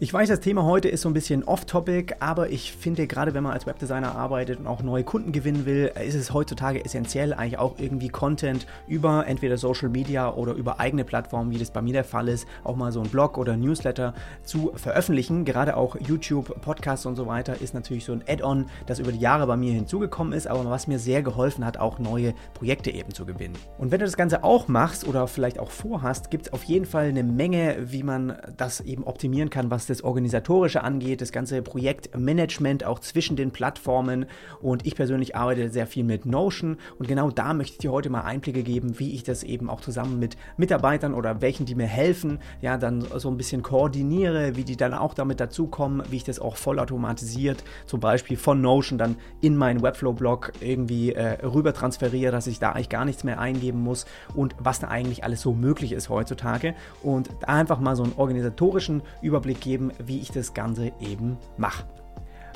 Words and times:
Ich 0.00 0.14
weiß, 0.14 0.28
das 0.28 0.38
Thema 0.38 0.62
heute 0.62 0.88
ist 0.88 1.00
so 1.00 1.08
ein 1.08 1.12
bisschen 1.12 1.42
off-topic, 1.42 2.14
aber 2.20 2.50
ich 2.50 2.70
finde, 2.72 3.08
gerade 3.08 3.34
wenn 3.34 3.42
man 3.42 3.52
als 3.52 3.66
Webdesigner 3.66 4.14
arbeitet 4.14 4.60
und 4.60 4.68
auch 4.68 4.80
neue 4.80 5.02
Kunden 5.02 5.32
gewinnen 5.32 5.66
will, 5.66 5.90
ist 6.06 6.14
es 6.14 6.32
heutzutage 6.32 6.84
essentiell, 6.84 7.32
eigentlich 7.32 7.58
auch 7.58 7.80
irgendwie 7.80 8.08
Content 8.08 8.68
über 8.86 9.26
entweder 9.26 9.58
Social 9.58 9.88
Media 9.88 10.32
oder 10.32 10.52
über 10.52 10.78
eigene 10.78 11.02
Plattformen, 11.02 11.50
wie 11.50 11.58
das 11.58 11.72
bei 11.72 11.82
mir 11.82 11.94
der 11.94 12.04
Fall 12.04 12.28
ist, 12.28 12.46
auch 12.62 12.76
mal 12.76 12.92
so 12.92 13.00
ein 13.00 13.08
Blog 13.08 13.38
oder 13.38 13.56
Newsletter 13.56 14.14
zu 14.44 14.70
veröffentlichen. 14.76 15.44
Gerade 15.44 15.76
auch 15.76 15.96
YouTube, 15.98 16.60
Podcasts 16.60 17.04
und 17.04 17.16
so 17.16 17.26
weiter 17.26 17.60
ist 17.60 17.74
natürlich 17.74 18.04
so 18.04 18.12
ein 18.12 18.22
Add-on, 18.28 18.66
das 18.86 19.00
über 19.00 19.10
die 19.10 19.18
Jahre 19.18 19.48
bei 19.48 19.56
mir 19.56 19.72
hinzugekommen 19.72 20.32
ist, 20.32 20.46
aber 20.46 20.64
was 20.70 20.86
mir 20.86 21.00
sehr 21.00 21.24
geholfen 21.24 21.66
hat, 21.66 21.76
auch 21.76 21.98
neue 21.98 22.34
Projekte 22.54 22.92
eben 22.92 23.12
zu 23.12 23.26
gewinnen. 23.26 23.56
Und 23.78 23.90
wenn 23.90 23.98
du 23.98 24.06
das 24.06 24.16
Ganze 24.16 24.44
auch 24.44 24.68
machst 24.68 25.08
oder 25.08 25.26
vielleicht 25.26 25.58
auch 25.58 25.72
vorhast, 25.72 26.30
gibt 26.30 26.46
es 26.46 26.52
auf 26.52 26.62
jeden 26.62 26.86
Fall 26.86 27.08
eine 27.08 27.24
Menge, 27.24 27.78
wie 27.80 28.04
man 28.04 28.36
das 28.56 28.80
eben 28.80 29.02
optimieren 29.02 29.50
kann, 29.50 29.72
was 29.72 29.87
das 29.88 30.02
Organisatorische 30.02 30.82
angeht, 30.84 31.20
das 31.20 31.32
ganze 31.32 31.62
Projektmanagement 31.62 32.84
auch 32.84 32.98
zwischen 32.98 33.36
den 33.36 33.50
Plattformen. 33.50 34.26
Und 34.60 34.86
ich 34.86 34.94
persönlich 34.94 35.36
arbeite 35.36 35.70
sehr 35.70 35.86
viel 35.86 36.04
mit 36.04 36.26
Notion 36.26 36.76
und 36.98 37.08
genau 37.08 37.30
da 37.30 37.54
möchte 37.54 37.74
ich 37.74 37.78
dir 37.78 37.92
heute 37.92 38.10
mal 38.10 38.22
Einblicke 38.22 38.62
geben, 38.62 38.98
wie 38.98 39.14
ich 39.14 39.22
das 39.22 39.42
eben 39.42 39.70
auch 39.70 39.80
zusammen 39.80 40.18
mit 40.18 40.36
Mitarbeitern 40.56 41.14
oder 41.14 41.40
welchen, 41.40 41.66
die 41.66 41.74
mir 41.74 41.86
helfen, 41.86 42.38
ja, 42.60 42.76
dann 42.76 43.06
so 43.16 43.30
ein 43.30 43.36
bisschen 43.36 43.62
koordiniere, 43.62 44.56
wie 44.56 44.64
die 44.64 44.76
dann 44.76 44.94
auch 44.94 45.14
damit 45.14 45.40
dazukommen, 45.40 46.02
wie 46.10 46.16
ich 46.16 46.24
das 46.24 46.38
auch 46.38 46.56
vollautomatisiert, 46.56 47.64
zum 47.86 48.00
Beispiel 48.00 48.36
von 48.36 48.60
Notion 48.60 48.98
dann 48.98 49.16
in 49.40 49.56
meinen 49.56 49.82
Webflow-Blog 49.82 50.52
irgendwie 50.60 51.12
äh, 51.12 51.44
rüber 51.46 51.72
transferiere, 51.72 52.32
dass 52.32 52.46
ich 52.46 52.58
da 52.58 52.72
eigentlich 52.72 52.88
gar 52.88 53.04
nichts 53.04 53.24
mehr 53.24 53.38
eingeben 53.38 53.80
muss 53.80 54.06
und 54.34 54.54
was 54.58 54.80
da 54.80 54.88
eigentlich 54.88 55.24
alles 55.24 55.40
so 55.40 55.52
möglich 55.52 55.92
ist 55.92 56.08
heutzutage 56.08 56.74
und 57.02 57.28
einfach 57.48 57.80
mal 57.80 57.96
so 57.96 58.02
einen 58.02 58.12
organisatorischen 58.16 59.02
Überblick 59.22 59.60
geben, 59.60 59.77
geben, 59.78 59.92
wie 60.04 60.18
ich 60.20 60.32
das 60.32 60.54
Ganze 60.54 60.92
eben 61.00 61.38
mache. 61.56 61.84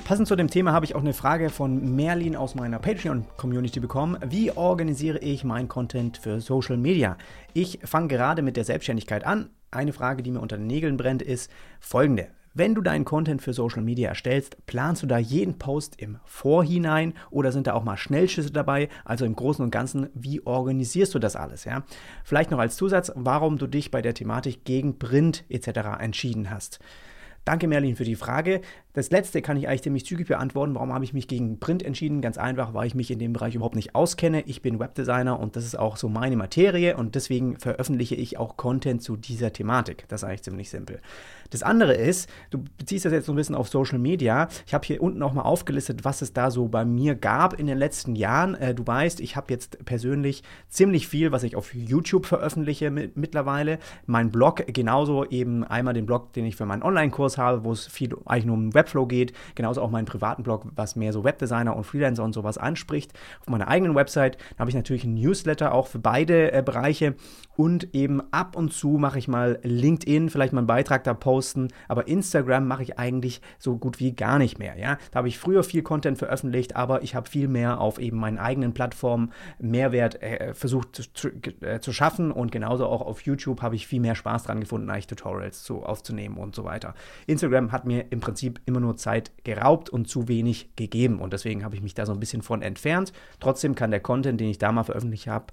Passend 0.05 0.27
zu 0.27 0.35
dem 0.35 0.49
Thema 0.49 0.73
habe 0.73 0.85
ich 0.85 0.97
auch 0.97 1.01
eine 1.01 1.13
Frage 1.13 1.49
von 1.49 1.95
Merlin 1.95 2.35
aus 2.35 2.57
meiner 2.57 2.81
Patreon-Community 2.81 3.79
bekommen. 3.79 4.19
Wie 4.27 4.51
organisiere 4.51 5.19
ich 5.19 5.45
mein 5.45 5.69
Content 5.69 6.17
für 6.17 6.41
Social 6.41 6.77
Media? 6.77 7.17
Ich 7.53 7.79
fange 7.85 8.09
gerade 8.09 8.43
mit 8.43 8.57
der 8.57 8.65
Selbstständigkeit 8.65 9.25
an. 9.25 9.51
Eine 9.71 9.93
Frage, 9.93 10.25
die 10.25 10.33
mir 10.33 10.41
unter 10.41 10.57
den 10.57 10.67
Nägeln 10.67 10.97
brennt, 10.97 11.23
ist 11.23 11.51
folgende. 11.79 12.29
Wenn 12.55 12.75
du 12.75 12.83
deinen 12.83 13.07
Content 13.07 13.41
für 13.41 13.55
Social 13.55 13.83
Media 13.83 14.11
erstellst, 14.11 14.67
planst 14.67 15.03
du 15.03 15.07
da 15.07 15.17
jeden 15.17 15.59
Post 15.59 15.99
im 15.99 16.19
Vorhinein 16.27 17.15
oder 17.31 17.51
sind 17.51 17.67
da 17.67 17.73
auch 17.73 17.83
mal 17.83 17.97
Schnellschüsse 17.97 18.51
dabei? 18.51 18.91
Also 19.07 19.25
im 19.25 19.35
Großen 19.35 19.65
und 19.65 19.71
Ganzen, 19.71 20.11
wie 20.13 20.45
organisierst 20.45 21.15
du 21.15 21.19
das 21.19 21.35
alles? 21.35 21.65
Ja? 21.65 21.85
Vielleicht 22.25 22.51
noch 22.51 22.59
als 22.59 22.77
Zusatz, 22.77 23.11
warum 23.15 23.57
du 23.57 23.67
dich 23.67 23.91
bei 23.91 24.03
der 24.03 24.13
Thematik 24.13 24.67
gegen 24.67 24.99
Print 24.99 25.45
etc. 25.49 25.69
entschieden 25.99 26.51
hast. 26.51 26.79
Danke, 27.45 27.67
Merlin, 27.67 27.97
für 27.97 28.05
die 28.05 28.15
Frage. 28.15 28.61
Das 28.95 29.11
letzte 29.11 29.41
kann 29.41 29.57
ich 29.57 29.69
eigentlich 29.69 29.83
ziemlich 29.83 30.05
zügig 30.05 30.29
beantworten. 30.29 30.75
Warum 30.75 30.93
habe 30.93 31.05
ich 31.05 31.15
mich 31.15 31.27
gegen 31.27 31.59
Print 31.59 31.83
entschieden? 31.83 32.21
Ganz 32.21 32.37
einfach, 32.37 32.75
weil 32.75 32.87
ich 32.87 32.95
mich 32.95 33.11
in 33.11 33.19
dem 33.19 33.33
Bereich 33.33 33.55
überhaupt 33.55 33.75
nicht 33.75 33.95
auskenne. 33.95 34.43
Ich 34.43 34.61
bin 34.61 34.79
Webdesigner 34.79 35.41
und 35.41 35.57
das 35.57 35.65
ist 35.65 35.79
auch 35.79 35.97
so 35.97 36.11
meine 36.11 36.37
Materie 36.37 36.97
und 36.99 37.15
deswegen 37.15 37.59
veröffentliche 37.59 38.17
ich 38.17 38.39
auch 38.39 38.59
Content 38.59 39.03
zu 39.03 39.17
dieser 39.17 39.51
Thematik. 39.51 40.05
Das 40.09 40.23
ist 40.23 40.29
eigentlich 40.29 40.43
ziemlich 40.43 40.69
simpel. 40.69 41.01
Das 41.49 41.63
andere 41.63 41.95
ist, 41.95 42.31
du 42.51 42.65
beziehst 42.79 43.05
das 43.05 43.13
jetzt 43.13 43.27
so 43.27 43.33
ein 43.33 43.37
bisschen 43.37 43.55
auf 43.55 43.69
Social 43.69 43.99
Media. 43.99 44.49
Ich 44.67 44.75
habe 44.75 44.87
hier 44.87 45.03
unten 45.03 45.23
auch 45.23 45.35
mal 45.35 45.43
aufgelistet, 45.43 46.05
was 46.05 46.23
es 46.23 46.33
da 46.33 46.51
so 46.51 46.69
bei 46.69 46.85
mir 46.85 47.15
gab 47.15 47.59
in 47.59 47.67
den 47.67 47.79
letzten 47.79 48.15
Jahren. 48.15 48.55
Äh, 48.55 48.75
du 48.75 48.87
weißt, 48.87 49.21
ich 49.21 49.37
habe 49.37 49.53
jetzt 49.53 49.85
persönlich 49.85 50.43
ziemlich 50.69 51.09
viel, 51.09 51.31
was 51.31 51.43
ich 51.43 51.57
auf 51.57 51.75
YouTube 51.75 52.27
veröffentliche 52.27 52.91
mit, 52.91 53.17
mittlerweile. 53.17 53.79
Mein 54.07 54.31
Blog 54.31 54.65
genauso 54.67 55.27
eben 55.27 55.65
einmal 55.65 55.95
den 55.95 56.07
Blog, 56.07 56.33
den 56.33 56.47
ich 56.47 56.57
für 56.57 56.67
meinen 56.67 56.83
Online-Kurs 56.83 57.39
habe, 57.39 57.65
wo 57.65 57.73
es 57.73 57.87
viel 57.87 58.17
eigentlich 58.25 58.47
nur 58.47 58.57
um 58.57 58.75
Web 58.75 58.82
Webflow 58.83 59.07
geht, 59.07 59.33
genauso 59.55 59.81
auch 59.81 59.91
meinen 59.91 60.07
privaten 60.07 60.43
Blog, 60.43 60.67
was 60.75 60.97
mehr 60.97 61.13
so 61.13 61.25
Webdesigner 61.25 61.77
und 61.77 61.85
Freelancer 61.85 62.25
und 62.25 62.33
sowas 62.33 62.59
anspricht. 62.59 63.13
Auf 63.41 63.49
meiner 63.49 63.69
eigenen 63.69 63.95
Website 63.95 64.39
habe 64.59 64.71
ich 64.71 64.77
natürlich 64.77 65.05
einen 65.05 65.15
Newsletter 65.15 65.73
auch 65.73 65.87
für 65.87 65.99
beide 65.99 66.53
äh, 66.53 66.63
Bereiche 66.63 67.15
und 67.57 67.95
eben 67.95 68.23
ab 68.33 68.57
und 68.57 68.73
zu 68.73 68.91
mache 68.99 69.19
ich 69.19 69.29
mal 69.29 69.59
LinkedIn, 69.63 70.31
vielleicht 70.31 70.53
mal 70.53 70.61
einen 70.61 70.67
Beitrag 70.67 71.05
da 71.05 71.15
posten, 71.15 71.69
aber 71.89 72.09
Instagram 72.09 72.67
mache 72.67 72.83
ich 72.83 72.99
eigentlich 72.99 73.41
so 73.59 73.77
gut 73.77 74.01
wie 74.01 74.13
gar 74.13 74.39
nicht 74.39 74.59
mehr. 74.59 74.79
Ja? 74.79 74.99
Da 75.11 75.19
habe 75.19 75.29
ich 75.29 75.39
früher 75.39 75.63
viel 75.63 75.83
Content 75.83 76.19
veröffentlicht, 76.19 76.77
aber 76.77 77.03
ich 77.03 77.15
habe 77.15 77.29
viel 77.29 77.49
mehr 77.49 77.81
auf 77.81 77.99
eben 77.99 78.19
meinen 78.19 78.39
eigenen 78.39 78.73
Plattformen 78.73 79.33
Mehrwert 79.59 80.23
äh, 80.23 80.55
versucht 80.55 81.09
zu, 81.15 81.29
äh, 81.61 81.81
zu, 81.81 81.93
schaffen 81.93 82.33
und 82.33 82.53
genauso 82.53 82.87
auch 82.87 83.03
auf 83.03 83.21
YouTube 83.23 83.61
habe 83.61 83.77
ich 83.77 83.87
viel 83.87 84.01
mehr 84.01 84.15
Spaß 84.15 84.45
dran 84.45 84.61
gefunden, 84.61 84.91
eigentlich 84.91 85.07
Tutorials 85.07 85.63
zu, 85.63 85.83
aufzunehmen 85.83 86.39
und 86.39 86.55
so 86.55 86.65
weiter. 86.65 86.95
Instagram 87.27 87.73
hat 87.73 87.85
mir 87.85 88.07
im 88.11 88.21
Prinzip 88.21 88.61
immer 88.73 88.81
nur 88.81 88.97
Zeit 88.97 89.31
geraubt 89.45 89.91
und 89.91 90.09
zu 90.09 90.29
wenig 90.29 90.75
gegeben 90.75 91.21
und 91.21 91.33
deswegen 91.33 91.65
habe 91.65 91.77
ich 91.77 91.83
mich 91.83 91.95
da 91.95 92.07
so 92.07 92.13
ein 92.13 92.21
bisschen 92.21 92.43
von 92.43 92.63
entfernt. 92.63 93.13
Trotzdem 93.39 93.75
kann 93.75 93.91
der 93.91 94.01
Content, 94.01 94.41
den 94.41 94.49
ich 94.49 94.59
da 94.59 94.73
mal 94.73 94.83
veröffentlicht 94.83 95.29
habe, 95.29 95.47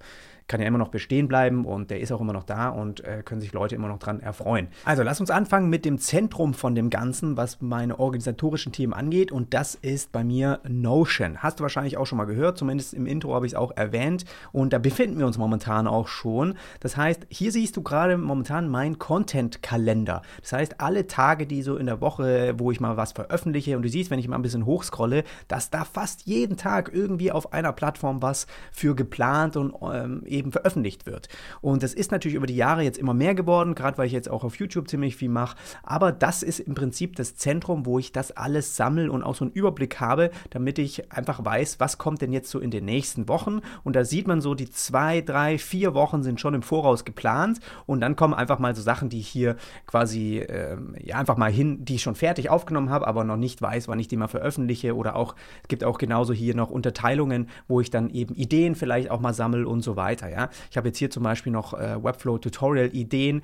kann 0.50 0.60
ja 0.60 0.68
immer 0.68 0.80
noch 0.80 0.90
bestehen 0.90 1.28
bleiben 1.28 1.64
und 1.64 1.92
der 1.92 2.02
ist 2.02 2.12
auch 2.12 2.20
immer 2.20 2.34
noch 2.34 2.44
da 2.44 2.70
und 2.70 3.04
äh, 3.06 3.22
können 3.24 3.40
sich 3.40 3.54
Leute 3.54 3.76
immer 3.76 3.88
noch 3.88 4.00
dran 4.00 4.20
erfreuen. 4.20 4.68
Also 4.84 5.04
lass 5.04 5.22
uns 5.22 5.30
anfangen 5.30 5.70
mit 5.70 5.86
dem 5.86 6.00
Zentrum 6.00 6.54
von 6.54 6.76
dem 6.76 6.90
Ganzen, 6.90 7.38
was 7.38 7.62
meine 7.62 8.00
organisatorischen 8.00 8.72
Themen 8.72 8.94
angeht 8.94 9.32
und 9.32 9.54
das 9.54 9.76
ist 9.76 10.12
bei 10.12 10.24
mir 10.24 10.60
Notion. 10.68 11.38
Hast 11.38 11.60
du 11.60 11.62
wahrscheinlich 11.62 11.98
auch 11.98 12.06
schon 12.06 12.18
mal 12.18 12.26
gehört, 12.26 12.58
zumindest 12.58 12.96
im 12.96 13.06
Intro 13.06 13.36
habe 13.36 13.46
ich 13.46 13.54
es 13.54 13.56
auch 13.56 13.78
erwähnt 13.78 14.26
und 14.52 14.74
da 14.74 14.80
befinden 14.80 15.20
wir 15.20 15.28
uns 15.28 15.38
momentan 15.38 15.88
auch 15.88 16.08
schon. 16.08 16.56
Das 16.80 16.98
heißt, 16.98 17.28
hier 17.30 17.52
siehst 17.52 17.78
du 17.78 17.84
gerade 17.84 18.18
momentan 18.18 18.70
meinen 18.70 18.98
Content-Kalender. 18.98 20.24
Das 20.42 20.54
heißt, 20.54 20.82
alle 20.82 21.06
Tage, 21.06 21.46
die 21.46 21.62
so 21.62 21.78
in 21.78 21.86
der 21.86 22.02
Woche, 22.02 22.56
wo 22.58 22.72
ich 22.72 22.80
mal 22.80 22.98
was 22.98 23.12
veröffentliche 23.12 23.78
und 23.78 23.84
du 23.84 23.90
siehst, 23.90 24.10
wenn 24.10 24.18
ich 24.18 24.28
mal 24.28 24.38
ein 24.38 24.42
bisschen 24.42 24.66
hochscrolle, 24.66 25.24
dass 25.48 25.70
da 25.70 25.86
fast 25.86 26.26
jeden 26.26 26.58
Tag 26.58 26.90
irgendwie 26.92 27.32
auf 27.32 27.54
einer 27.54 27.72
Plattform 27.72 28.24
was 28.24 28.48
für 28.72 28.96
geplant 28.96 29.56
und 29.56 29.76
ähm, 29.94 30.24
eben 30.40 30.52
veröffentlicht 30.52 31.06
wird. 31.06 31.28
Und 31.62 31.84
das 31.84 31.94
ist 31.94 32.12
natürlich 32.12 32.36
über 32.36 32.48
die 32.48 32.56
Jahre 32.56 32.82
jetzt 32.82 32.98
immer 32.98 33.14
mehr 33.14 33.36
geworden, 33.36 33.76
gerade 33.76 33.98
weil 33.98 34.08
ich 34.08 34.14
jetzt 34.14 34.30
auch 34.30 34.44
auf 34.44 34.56
YouTube 34.56 34.90
ziemlich 34.90 35.16
viel 35.16 35.30
mache. 35.30 35.58
Aber 35.84 36.12
das 36.12 36.42
ist 36.42 36.60
im 36.60 36.74
Prinzip 36.74 37.16
das 37.18 37.36
Zentrum, 37.36 37.86
wo 37.86 38.00
ich 38.00 38.12
das 38.12 38.32
alles 38.32 38.76
sammle 38.76 39.12
und 39.12 39.24
auch 39.24 39.36
so 39.36 39.46
einen 39.46 39.54
Überblick 39.54 40.00
habe, 40.00 40.32
damit 40.50 40.80
ich 40.80 41.12
einfach 41.12 41.44
weiß, 41.44 41.80
was 41.80 41.98
kommt 41.98 42.22
denn 42.22 42.32
jetzt 42.32 42.50
so 42.50 42.60
in 42.60 42.72
den 42.72 42.86
nächsten 42.86 43.28
Wochen. 43.28 43.60
Und 43.84 43.96
da 43.96 44.06
sieht 44.06 44.28
man 44.28 44.42
so, 44.42 44.56
die 44.56 44.70
zwei, 44.70 45.22
drei, 45.22 45.58
vier 45.58 45.94
Wochen 45.94 46.24
sind 46.24 46.40
schon 46.40 46.54
im 46.54 46.62
Voraus 46.62 47.06
geplant. 47.06 47.60
Und 47.86 48.00
dann 48.02 48.16
kommen 48.16 48.34
einfach 48.34 48.60
mal 48.60 48.76
so 48.76 48.82
Sachen, 48.82 49.10
die 49.10 49.20
ich 49.20 49.28
hier 49.28 49.58
quasi 49.86 50.40
äh, 50.40 50.78
ja, 51.04 51.18
einfach 51.18 51.38
mal 51.38 51.52
hin, 51.52 51.84
die 51.84 51.96
ich 51.96 52.02
schon 52.02 52.16
fertig 52.16 52.50
aufgenommen 52.50 52.90
habe, 52.90 53.08
aber 53.08 53.24
noch 53.24 53.38
nicht 53.38 53.62
weiß, 53.62 53.88
wann 53.90 54.00
ich 54.00 54.08
die 54.08 54.18
mal 54.18 54.28
veröffentliche. 54.28 54.96
Oder 54.96 55.16
auch, 55.16 55.36
es 55.64 55.68
gibt 55.68 55.84
auch 55.84 55.98
genauso 55.98 56.34
hier 56.34 56.56
noch 56.56 56.70
Unterteilungen, 56.70 57.50
wo 57.68 57.82
ich 57.82 57.90
dann 57.90 58.10
eben 58.10 58.36
Ideen 58.36 58.76
vielleicht 58.76 59.12
auch 59.12 59.20
mal 59.20 59.34
sammle 59.34 59.68
und 59.68 59.82
so 59.82 59.96
weiter. 59.96 60.29
Ja? 60.32 60.50
Ich 60.70 60.78
habe 60.78 60.88
jetzt 60.88 60.98
hier 60.98 61.10
zum 61.10 61.24
Beispiel 61.24 61.52
noch 61.52 61.74
äh, 61.74 62.04
Webflow-Tutorial-Ideen, 62.04 63.42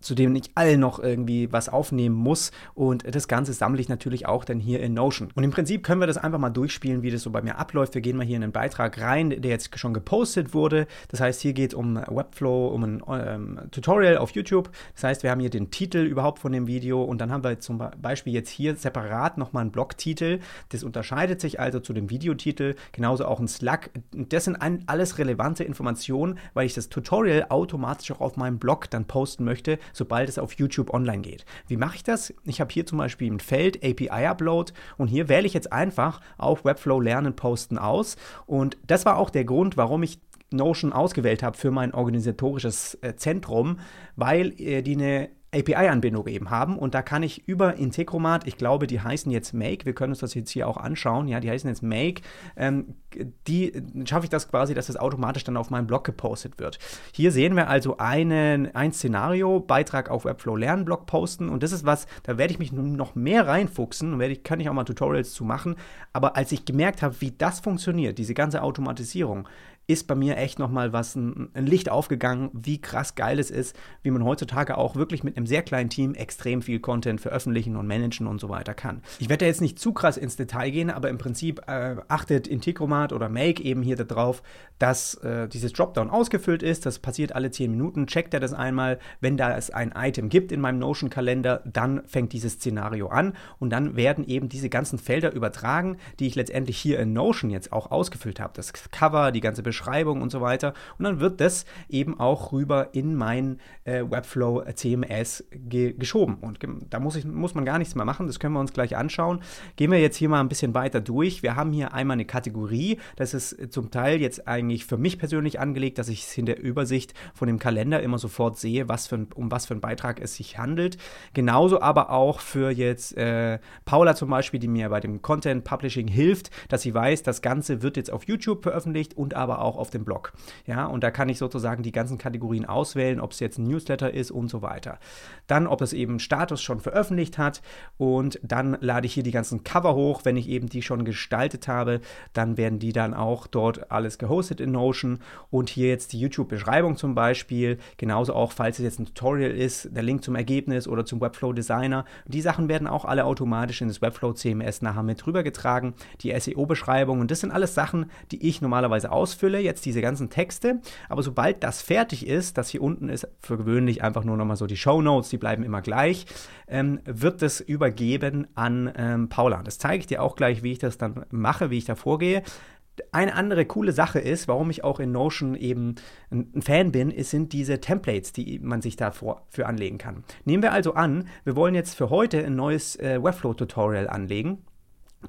zu 0.00 0.14
denen 0.14 0.36
ich 0.36 0.50
allen 0.54 0.80
noch 0.80 0.98
irgendwie 0.98 1.52
was 1.52 1.68
aufnehmen 1.68 2.14
muss. 2.14 2.52
Und 2.74 3.14
das 3.14 3.28
Ganze 3.28 3.52
sammle 3.52 3.80
ich 3.80 3.88
natürlich 3.88 4.26
auch 4.26 4.44
dann 4.44 4.60
hier 4.60 4.80
in 4.80 4.94
Notion. 4.94 5.30
Und 5.34 5.44
im 5.44 5.50
Prinzip 5.50 5.82
können 5.82 6.00
wir 6.00 6.06
das 6.06 6.18
einfach 6.18 6.38
mal 6.38 6.50
durchspielen, 6.50 7.02
wie 7.02 7.10
das 7.10 7.22
so 7.22 7.30
bei 7.30 7.42
mir 7.42 7.58
abläuft. 7.58 7.94
Wir 7.94 8.02
gehen 8.02 8.16
mal 8.16 8.26
hier 8.26 8.36
in 8.36 8.42
einen 8.42 8.52
Beitrag 8.52 9.00
rein, 9.00 9.30
der 9.30 9.50
jetzt 9.50 9.78
schon 9.78 9.94
gepostet 9.94 10.54
wurde. 10.54 10.86
Das 11.08 11.20
heißt, 11.20 11.40
hier 11.40 11.52
geht 11.52 11.72
es 11.72 11.74
um 11.74 11.96
Webflow, 11.96 12.68
um 12.68 12.84
ein 12.84 13.02
ähm, 13.08 13.60
Tutorial 13.70 14.18
auf 14.18 14.30
YouTube. 14.32 14.70
Das 14.94 15.04
heißt, 15.04 15.22
wir 15.22 15.30
haben 15.30 15.40
hier 15.40 15.50
den 15.50 15.70
Titel 15.70 15.98
überhaupt 15.98 16.38
von 16.38 16.52
dem 16.52 16.66
Video 16.66 17.02
und 17.02 17.20
dann 17.20 17.32
haben 17.32 17.44
wir 17.44 17.60
zum 17.60 17.82
Beispiel 18.00 18.32
jetzt 18.32 18.50
hier 18.50 18.76
separat 18.76 19.38
nochmal 19.38 19.62
einen 19.62 19.72
Blogtitel. 19.72 20.40
Das 20.70 20.82
unterscheidet 20.82 21.40
sich 21.40 21.60
also 21.60 21.80
zu 21.80 21.92
dem 21.92 22.10
Videotitel. 22.10 22.74
Genauso 22.92 23.26
auch 23.26 23.40
ein 23.40 23.48
Slack. 23.48 23.90
Das 24.12 24.44
sind 24.44 24.56
alles 24.86 25.18
relevante 25.18 25.64
Informationen 25.64 26.07
Informationen, 26.08 26.38
weil 26.54 26.66
ich 26.66 26.74
das 26.74 26.88
Tutorial 26.88 27.46
automatisch 27.48 28.10
auch 28.10 28.20
auf 28.20 28.36
meinem 28.36 28.58
Blog 28.58 28.90
dann 28.90 29.06
posten 29.06 29.44
möchte, 29.44 29.78
sobald 29.92 30.28
es 30.28 30.38
auf 30.38 30.54
YouTube 30.54 30.92
online 30.92 31.22
geht. 31.22 31.44
Wie 31.66 31.76
mache 31.76 31.96
ich 31.96 32.02
das? 32.02 32.34
Ich 32.44 32.60
habe 32.60 32.72
hier 32.72 32.86
zum 32.86 32.98
Beispiel 32.98 33.30
ein 33.32 33.40
Feld 33.40 33.84
API 33.84 34.26
Upload 34.26 34.72
und 34.96 35.08
hier 35.08 35.28
wähle 35.28 35.46
ich 35.46 35.54
jetzt 35.54 35.72
einfach 35.72 36.20
auf 36.38 36.64
Webflow 36.64 37.00
Lernen 37.00 37.36
Posten 37.36 37.78
aus 37.78 38.16
und 38.46 38.76
das 38.86 39.04
war 39.04 39.18
auch 39.18 39.30
der 39.30 39.44
Grund, 39.44 39.76
warum 39.76 40.02
ich 40.02 40.18
Notion 40.50 40.94
ausgewählt 40.94 41.42
habe 41.42 41.58
für 41.58 41.70
mein 41.70 41.92
organisatorisches 41.92 42.96
äh, 43.02 43.16
Zentrum, 43.16 43.80
weil 44.16 44.58
äh, 44.58 44.80
die 44.80 44.94
eine 44.94 45.28
API-Anbindung 45.54 46.26
eben 46.26 46.50
haben. 46.50 46.78
Und 46.78 46.94
da 46.94 47.02
kann 47.02 47.22
ich 47.22 47.48
über 47.48 47.76
Integromat, 47.76 48.46
ich 48.46 48.58
glaube, 48.58 48.86
die 48.86 49.00
heißen 49.00 49.32
jetzt 49.32 49.54
Make, 49.54 49.86
wir 49.86 49.94
können 49.94 50.12
uns 50.12 50.20
das 50.20 50.34
jetzt 50.34 50.50
hier 50.50 50.68
auch 50.68 50.76
anschauen, 50.76 51.26
ja, 51.26 51.40
die 51.40 51.50
heißen 51.50 51.68
jetzt 51.68 51.82
Make, 51.82 52.22
ähm, 52.56 52.94
die 53.46 53.72
schaffe 54.04 54.24
ich 54.24 54.30
das 54.30 54.48
quasi, 54.50 54.74
dass 54.74 54.88
das 54.88 54.96
automatisch 54.96 55.44
dann 55.44 55.56
auf 55.56 55.70
meinem 55.70 55.86
Blog 55.86 56.04
gepostet 56.04 56.58
wird. 56.58 56.78
Hier 57.12 57.32
sehen 57.32 57.56
wir 57.56 57.68
also 57.68 57.96
einen, 57.96 58.74
ein 58.74 58.92
Szenario, 58.92 59.60
Beitrag 59.60 60.10
auf 60.10 60.26
Webflow 60.26 60.56
Lernen 60.56 60.84
Blog 60.84 61.06
posten. 61.06 61.48
Und 61.48 61.62
das 61.62 61.72
ist 61.72 61.86
was, 61.86 62.06
da 62.24 62.36
werde 62.36 62.52
ich 62.52 62.58
mich 62.58 62.72
noch 62.72 63.14
mehr 63.14 63.46
reinfuchsen 63.46 64.18
werde 64.18 64.32
ich, 64.32 64.42
kann 64.42 64.60
ich 64.60 64.68
auch 64.68 64.74
mal 64.74 64.84
Tutorials 64.84 65.32
zu 65.32 65.44
machen, 65.44 65.76
aber 66.12 66.36
als 66.36 66.52
ich 66.52 66.64
gemerkt 66.64 67.02
habe, 67.02 67.20
wie 67.20 67.30
das 67.30 67.60
funktioniert, 67.60 68.18
diese 68.18 68.34
ganze 68.34 68.62
Automatisierung, 68.62 69.48
ist 69.88 70.06
bei 70.06 70.14
mir 70.14 70.36
echt 70.36 70.58
nochmal 70.58 70.92
was, 70.92 71.16
ein, 71.16 71.48
ein 71.54 71.66
Licht 71.66 71.88
aufgegangen, 71.88 72.50
wie 72.52 72.78
krass 72.78 73.14
geil 73.14 73.38
es 73.38 73.50
ist, 73.50 73.74
wie 74.02 74.10
man 74.10 74.22
heutzutage 74.22 74.76
auch 74.76 74.96
wirklich 74.96 75.24
mit 75.24 75.36
einem 75.36 75.46
sehr 75.46 75.62
kleinen 75.62 75.88
Team 75.88 76.14
extrem 76.14 76.60
viel 76.60 76.78
Content 76.78 77.22
veröffentlichen 77.22 77.74
und 77.74 77.86
managen 77.86 78.26
und 78.26 78.38
so 78.38 78.50
weiter 78.50 78.74
kann. 78.74 79.00
Ich 79.18 79.30
werde 79.30 79.44
da 79.44 79.46
jetzt 79.46 79.62
nicht 79.62 79.78
zu 79.78 79.94
krass 79.94 80.18
ins 80.18 80.36
Detail 80.36 80.70
gehen, 80.70 80.90
aber 80.90 81.08
im 81.08 81.16
Prinzip 81.16 81.62
äh, 81.66 81.96
achtet 82.06 82.46
Integromat 82.46 83.14
oder 83.14 83.30
Make 83.30 83.62
eben 83.62 83.82
hier 83.82 83.96
darauf, 83.96 84.42
dass 84.78 85.14
äh, 85.14 85.48
dieses 85.48 85.72
Dropdown 85.72 86.10
ausgefüllt 86.10 86.62
ist. 86.62 86.84
Das 86.84 86.98
passiert 86.98 87.34
alle 87.34 87.50
10 87.50 87.70
Minuten. 87.70 88.06
Checkt 88.06 88.34
er 88.34 88.40
das 88.40 88.52
einmal. 88.52 88.98
Wenn 89.22 89.38
da 89.38 89.56
es 89.56 89.70
ein 89.70 89.94
Item 89.96 90.28
gibt 90.28 90.52
in 90.52 90.60
meinem 90.60 90.80
Notion-Kalender, 90.80 91.62
dann 91.64 92.02
fängt 92.06 92.34
dieses 92.34 92.54
Szenario 92.54 93.08
an 93.08 93.32
und 93.58 93.70
dann 93.70 93.96
werden 93.96 94.26
eben 94.26 94.50
diese 94.50 94.68
ganzen 94.68 94.98
Felder 94.98 95.32
übertragen, 95.32 95.96
die 96.20 96.26
ich 96.26 96.34
letztendlich 96.34 96.76
hier 96.76 97.00
in 97.00 97.14
Notion 97.14 97.48
jetzt 97.48 97.72
auch 97.72 97.90
ausgefüllt 97.90 98.38
habe. 98.38 98.52
Das 98.54 98.74
Cover, 98.90 99.32
die 99.32 99.40
ganze 99.40 99.62
Beschreibung 99.62 99.77
und 99.86 100.30
so 100.30 100.40
weiter. 100.40 100.74
Und 100.98 101.04
dann 101.04 101.20
wird 101.20 101.40
das 101.40 101.64
eben 101.88 102.18
auch 102.18 102.52
rüber 102.52 102.88
in 102.92 103.14
mein 103.14 103.58
äh, 103.84 104.02
Webflow 104.08 104.64
CMS 104.74 105.44
ge 105.50 105.92
geschoben. 105.92 106.36
Und 106.40 106.58
da 106.90 107.00
muss, 107.00 107.16
ich, 107.16 107.24
muss 107.24 107.54
man 107.54 107.64
gar 107.64 107.78
nichts 107.78 107.94
mehr 107.94 108.04
machen. 108.04 108.26
Das 108.26 108.38
können 108.38 108.54
wir 108.54 108.60
uns 108.60 108.72
gleich 108.72 108.96
anschauen. 108.96 109.40
Gehen 109.76 109.90
wir 109.90 110.00
jetzt 110.00 110.16
hier 110.16 110.28
mal 110.28 110.40
ein 110.40 110.48
bisschen 110.48 110.74
weiter 110.74 111.00
durch. 111.00 111.42
Wir 111.42 111.56
haben 111.56 111.72
hier 111.72 111.92
einmal 111.92 112.14
eine 112.14 112.24
Kategorie. 112.24 112.98
Das 113.16 113.34
ist 113.34 113.72
zum 113.72 113.90
Teil 113.90 114.20
jetzt 114.20 114.46
eigentlich 114.48 114.84
für 114.84 114.96
mich 114.96 115.18
persönlich 115.18 115.60
angelegt, 115.60 115.98
dass 115.98 116.08
ich 116.08 116.24
es 116.24 116.38
in 116.38 116.46
der 116.46 116.60
Übersicht 116.60 117.14
von 117.34 117.48
dem 117.48 117.58
Kalender 117.58 118.02
immer 118.02 118.18
sofort 118.18 118.58
sehe, 118.58 118.88
was 118.88 119.06
für 119.06 119.16
ein, 119.16 119.28
um 119.34 119.50
was 119.50 119.66
für 119.66 119.74
einen 119.74 119.80
Beitrag 119.80 120.20
es 120.20 120.34
sich 120.34 120.58
handelt. 120.58 120.98
Genauso 121.34 121.80
aber 121.80 122.10
auch 122.10 122.40
für 122.40 122.70
jetzt 122.70 123.16
äh, 123.16 123.58
Paula 123.84 124.14
zum 124.14 124.30
Beispiel, 124.30 124.60
die 124.60 124.68
mir 124.68 124.88
bei 124.88 125.00
dem 125.00 125.22
Content 125.22 125.64
Publishing 125.64 126.08
hilft, 126.08 126.50
dass 126.68 126.82
sie 126.82 126.94
weiß, 126.94 127.22
das 127.22 127.42
Ganze 127.42 127.82
wird 127.82 127.96
jetzt 127.96 128.12
auf 128.12 128.24
YouTube 128.24 128.62
veröffentlicht 128.62 129.16
und 129.16 129.34
aber 129.34 129.60
auch 129.60 129.67
auf 129.76 129.90
dem 129.90 130.04
Blog. 130.04 130.32
Ja, 130.66 130.86
und 130.86 131.02
da 131.02 131.10
kann 131.10 131.28
ich 131.28 131.38
sozusagen 131.38 131.82
die 131.82 131.92
ganzen 131.92 132.18
Kategorien 132.18 132.64
auswählen, 132.64 133.20
ob 133.20 133.32
es 133.32 133.40
jetzt 133.40 133.58
ein 133.58 133.66
Newsletter 133.66 134.12
ist 134.12 134.30
und 134.30 134.48
so 134.48 134.62
weiter. 134.62 134.98
Dann, 135.46 135.66
ob 135.66 135.80
es 135.80 135.92
eben 135.92 136.18
Status 136.18 136.62
schon 136.62 136.80
veröffentlicht 136.80 137.38
hat 137.38 137.62
und 137.96 138.38
dann 138.42 138.76
lade 138.80 139.06
ich 139.06 139.14
hier 139.14 139.22
die 139.22 139.30
ganzen 139.30 139.64
Cover 139.64 139.94
hoch, 139.94 140.22
wenn 140.24 140.36
ich 140.36 140.48
eben 140.48 140.68
die 140.68 140.82
schon 140.82 141.04
gestaltet 141.04 141.68
habe, 141.68 142.00
dann 142.32 142.56
werden 142.56 142.78
die 142.78 142.92
dann 142.92 143.14
auch 143.14 143.46
dort 143.46 143.90
alles 143.90 144.18
gehostet 144.18 144.60
in 144.60 144.72
Notion 144.72 145.18
und 145.50 145.70
hier 145.70 145.88
jetzt 145.88 146.12
die 146.12 146.20
YouTube-Beschreibung 146.20 146.96
zum 146.96 147.14
Beispiel, 147.14 147.78
genauso 147.96 148.34
auch, 148.34 148.52
falls 148.52 148.78
es 148.78 148.84
jetzt 148.84 149.00
ein 149.00 149.06
Tutorial 149.06 149.50
ist, 149.50 149.94
der 149.94 150.02
Link 150.02 150.22
zum 150.22 150.36
Ergebnis 150.36 150.86
oder 150.88 151.04
zum 151.04 151.20
Webflow 151.20 151.52
Designer. 151.52 152.04
Die 152.26 152.40
Sachen 152.40 152.68
werden 152.68 152.86
auch 152.86 153.04
alle 153.04 153.24
automatisch 153.24 153.80
in 153.80 153.88
das 153.88 154.02
Webflow 154.02 154.32
CMS 154.32 154.82
nachher 154.82 155.02
mit 155.02 155.26
rübergetragen, 155.26 155.94
die 156.20 156.38
SEO-Beschreibung 156.38 157.20
und 157.20 157.30
das 157.30 157.40
sind 157.40 157.50
alles 157.50 157.74
Sachen, 157.74 158.10
die 158.30 158.46
ich 158.46 158.60
normalerweise 158.60 159.10
ausfülle, 159.10 159.57
jetzt 159.60 159.84
diese 159.86 160.00
ganzen 160.00 160.30
Texte, 160.30 160.80
aber 161.08 161.22
sobald 161.22 161.62
das 161.62 161.82
fertig 161.82 162.26
ist, 162.26 162.58
das 162.58 162.68
hier 162.68 162.82
unten 162.82 163.08
ist 163.08 163.28
für 163.40 163.56
gewöhnlich 163.56 164.02
einfach 164.02 164.24
nur 164.24 164.36
nochmal 164.36 164.56
so 164.56 164.66
die 164.66 164.76
Show 164.76 165.02
Notes, 165.02 165.30
die 165.30 165.38
bleiben 165.38 165.62
immer 165.62 165.82
gleich, 165.82 166.26
ähm, 166.66 167.00
wird 167.04 167.42
es 167.42 167.60
übergeben 167.60 168.46
an 168.54 168.92
ähm, 168.96 169.28
Paula. 169.28 169.62
Das 169.62 169.78
zeige 169.78 170.00
ich 170.00 170.06
dir 170.06 170.22
auch 170.22 170.36
gleich, 170.36 170.62
wie 170.62 170.72
ich 170.72 170.78
das 170.78 170.98
dann 170.98 171.24
mache, 171.30 171.70
wie 171.70 171.78
ich 171.78 171.84
da 171.84 171.94
vorgehe. 171.94 172.42
Eine 173.12 173.34
andere 173.34 173.64
coole 173.64 173.92
Sache 173.92 174.18
ist, 174.18 174.48
warum 174.48 174.70
ich 174.70 174.82
auch 174.82 174.98
in 174.98 175.12
Notion 175.12 175.54
eben 175.54 175.94
ein 176.30 176.62
Fan 176.62 176.92
bin, 176.92 177.10
ist, 177.10 177.30
sind 177.30 177.52
diese 177.52 177.80
Templates, 177.80 178.32
die 178.32 178.58
man 178.58 178.82
sich 178.82 178.96
dafür 178.96 179.42
für 179.48 179.66
anlegen 179.66 179.98
kann. 179.98 180.24
Nehmen 180.44 180.62
wir 180.62 180.72
also 180.72 180.94
an, 180.94 181.28
wir 181.44 181.54
wollen 181.54 181.74
jetzt 181.74 181.94
für 181.94 182.10
heute 182.10 182.44
ein 182.44 182.56
neues 182.56 182.96
äh, 182.96 183.22
Webflow-Tutorial 183.22 184.08
anlegen 184.08 184.64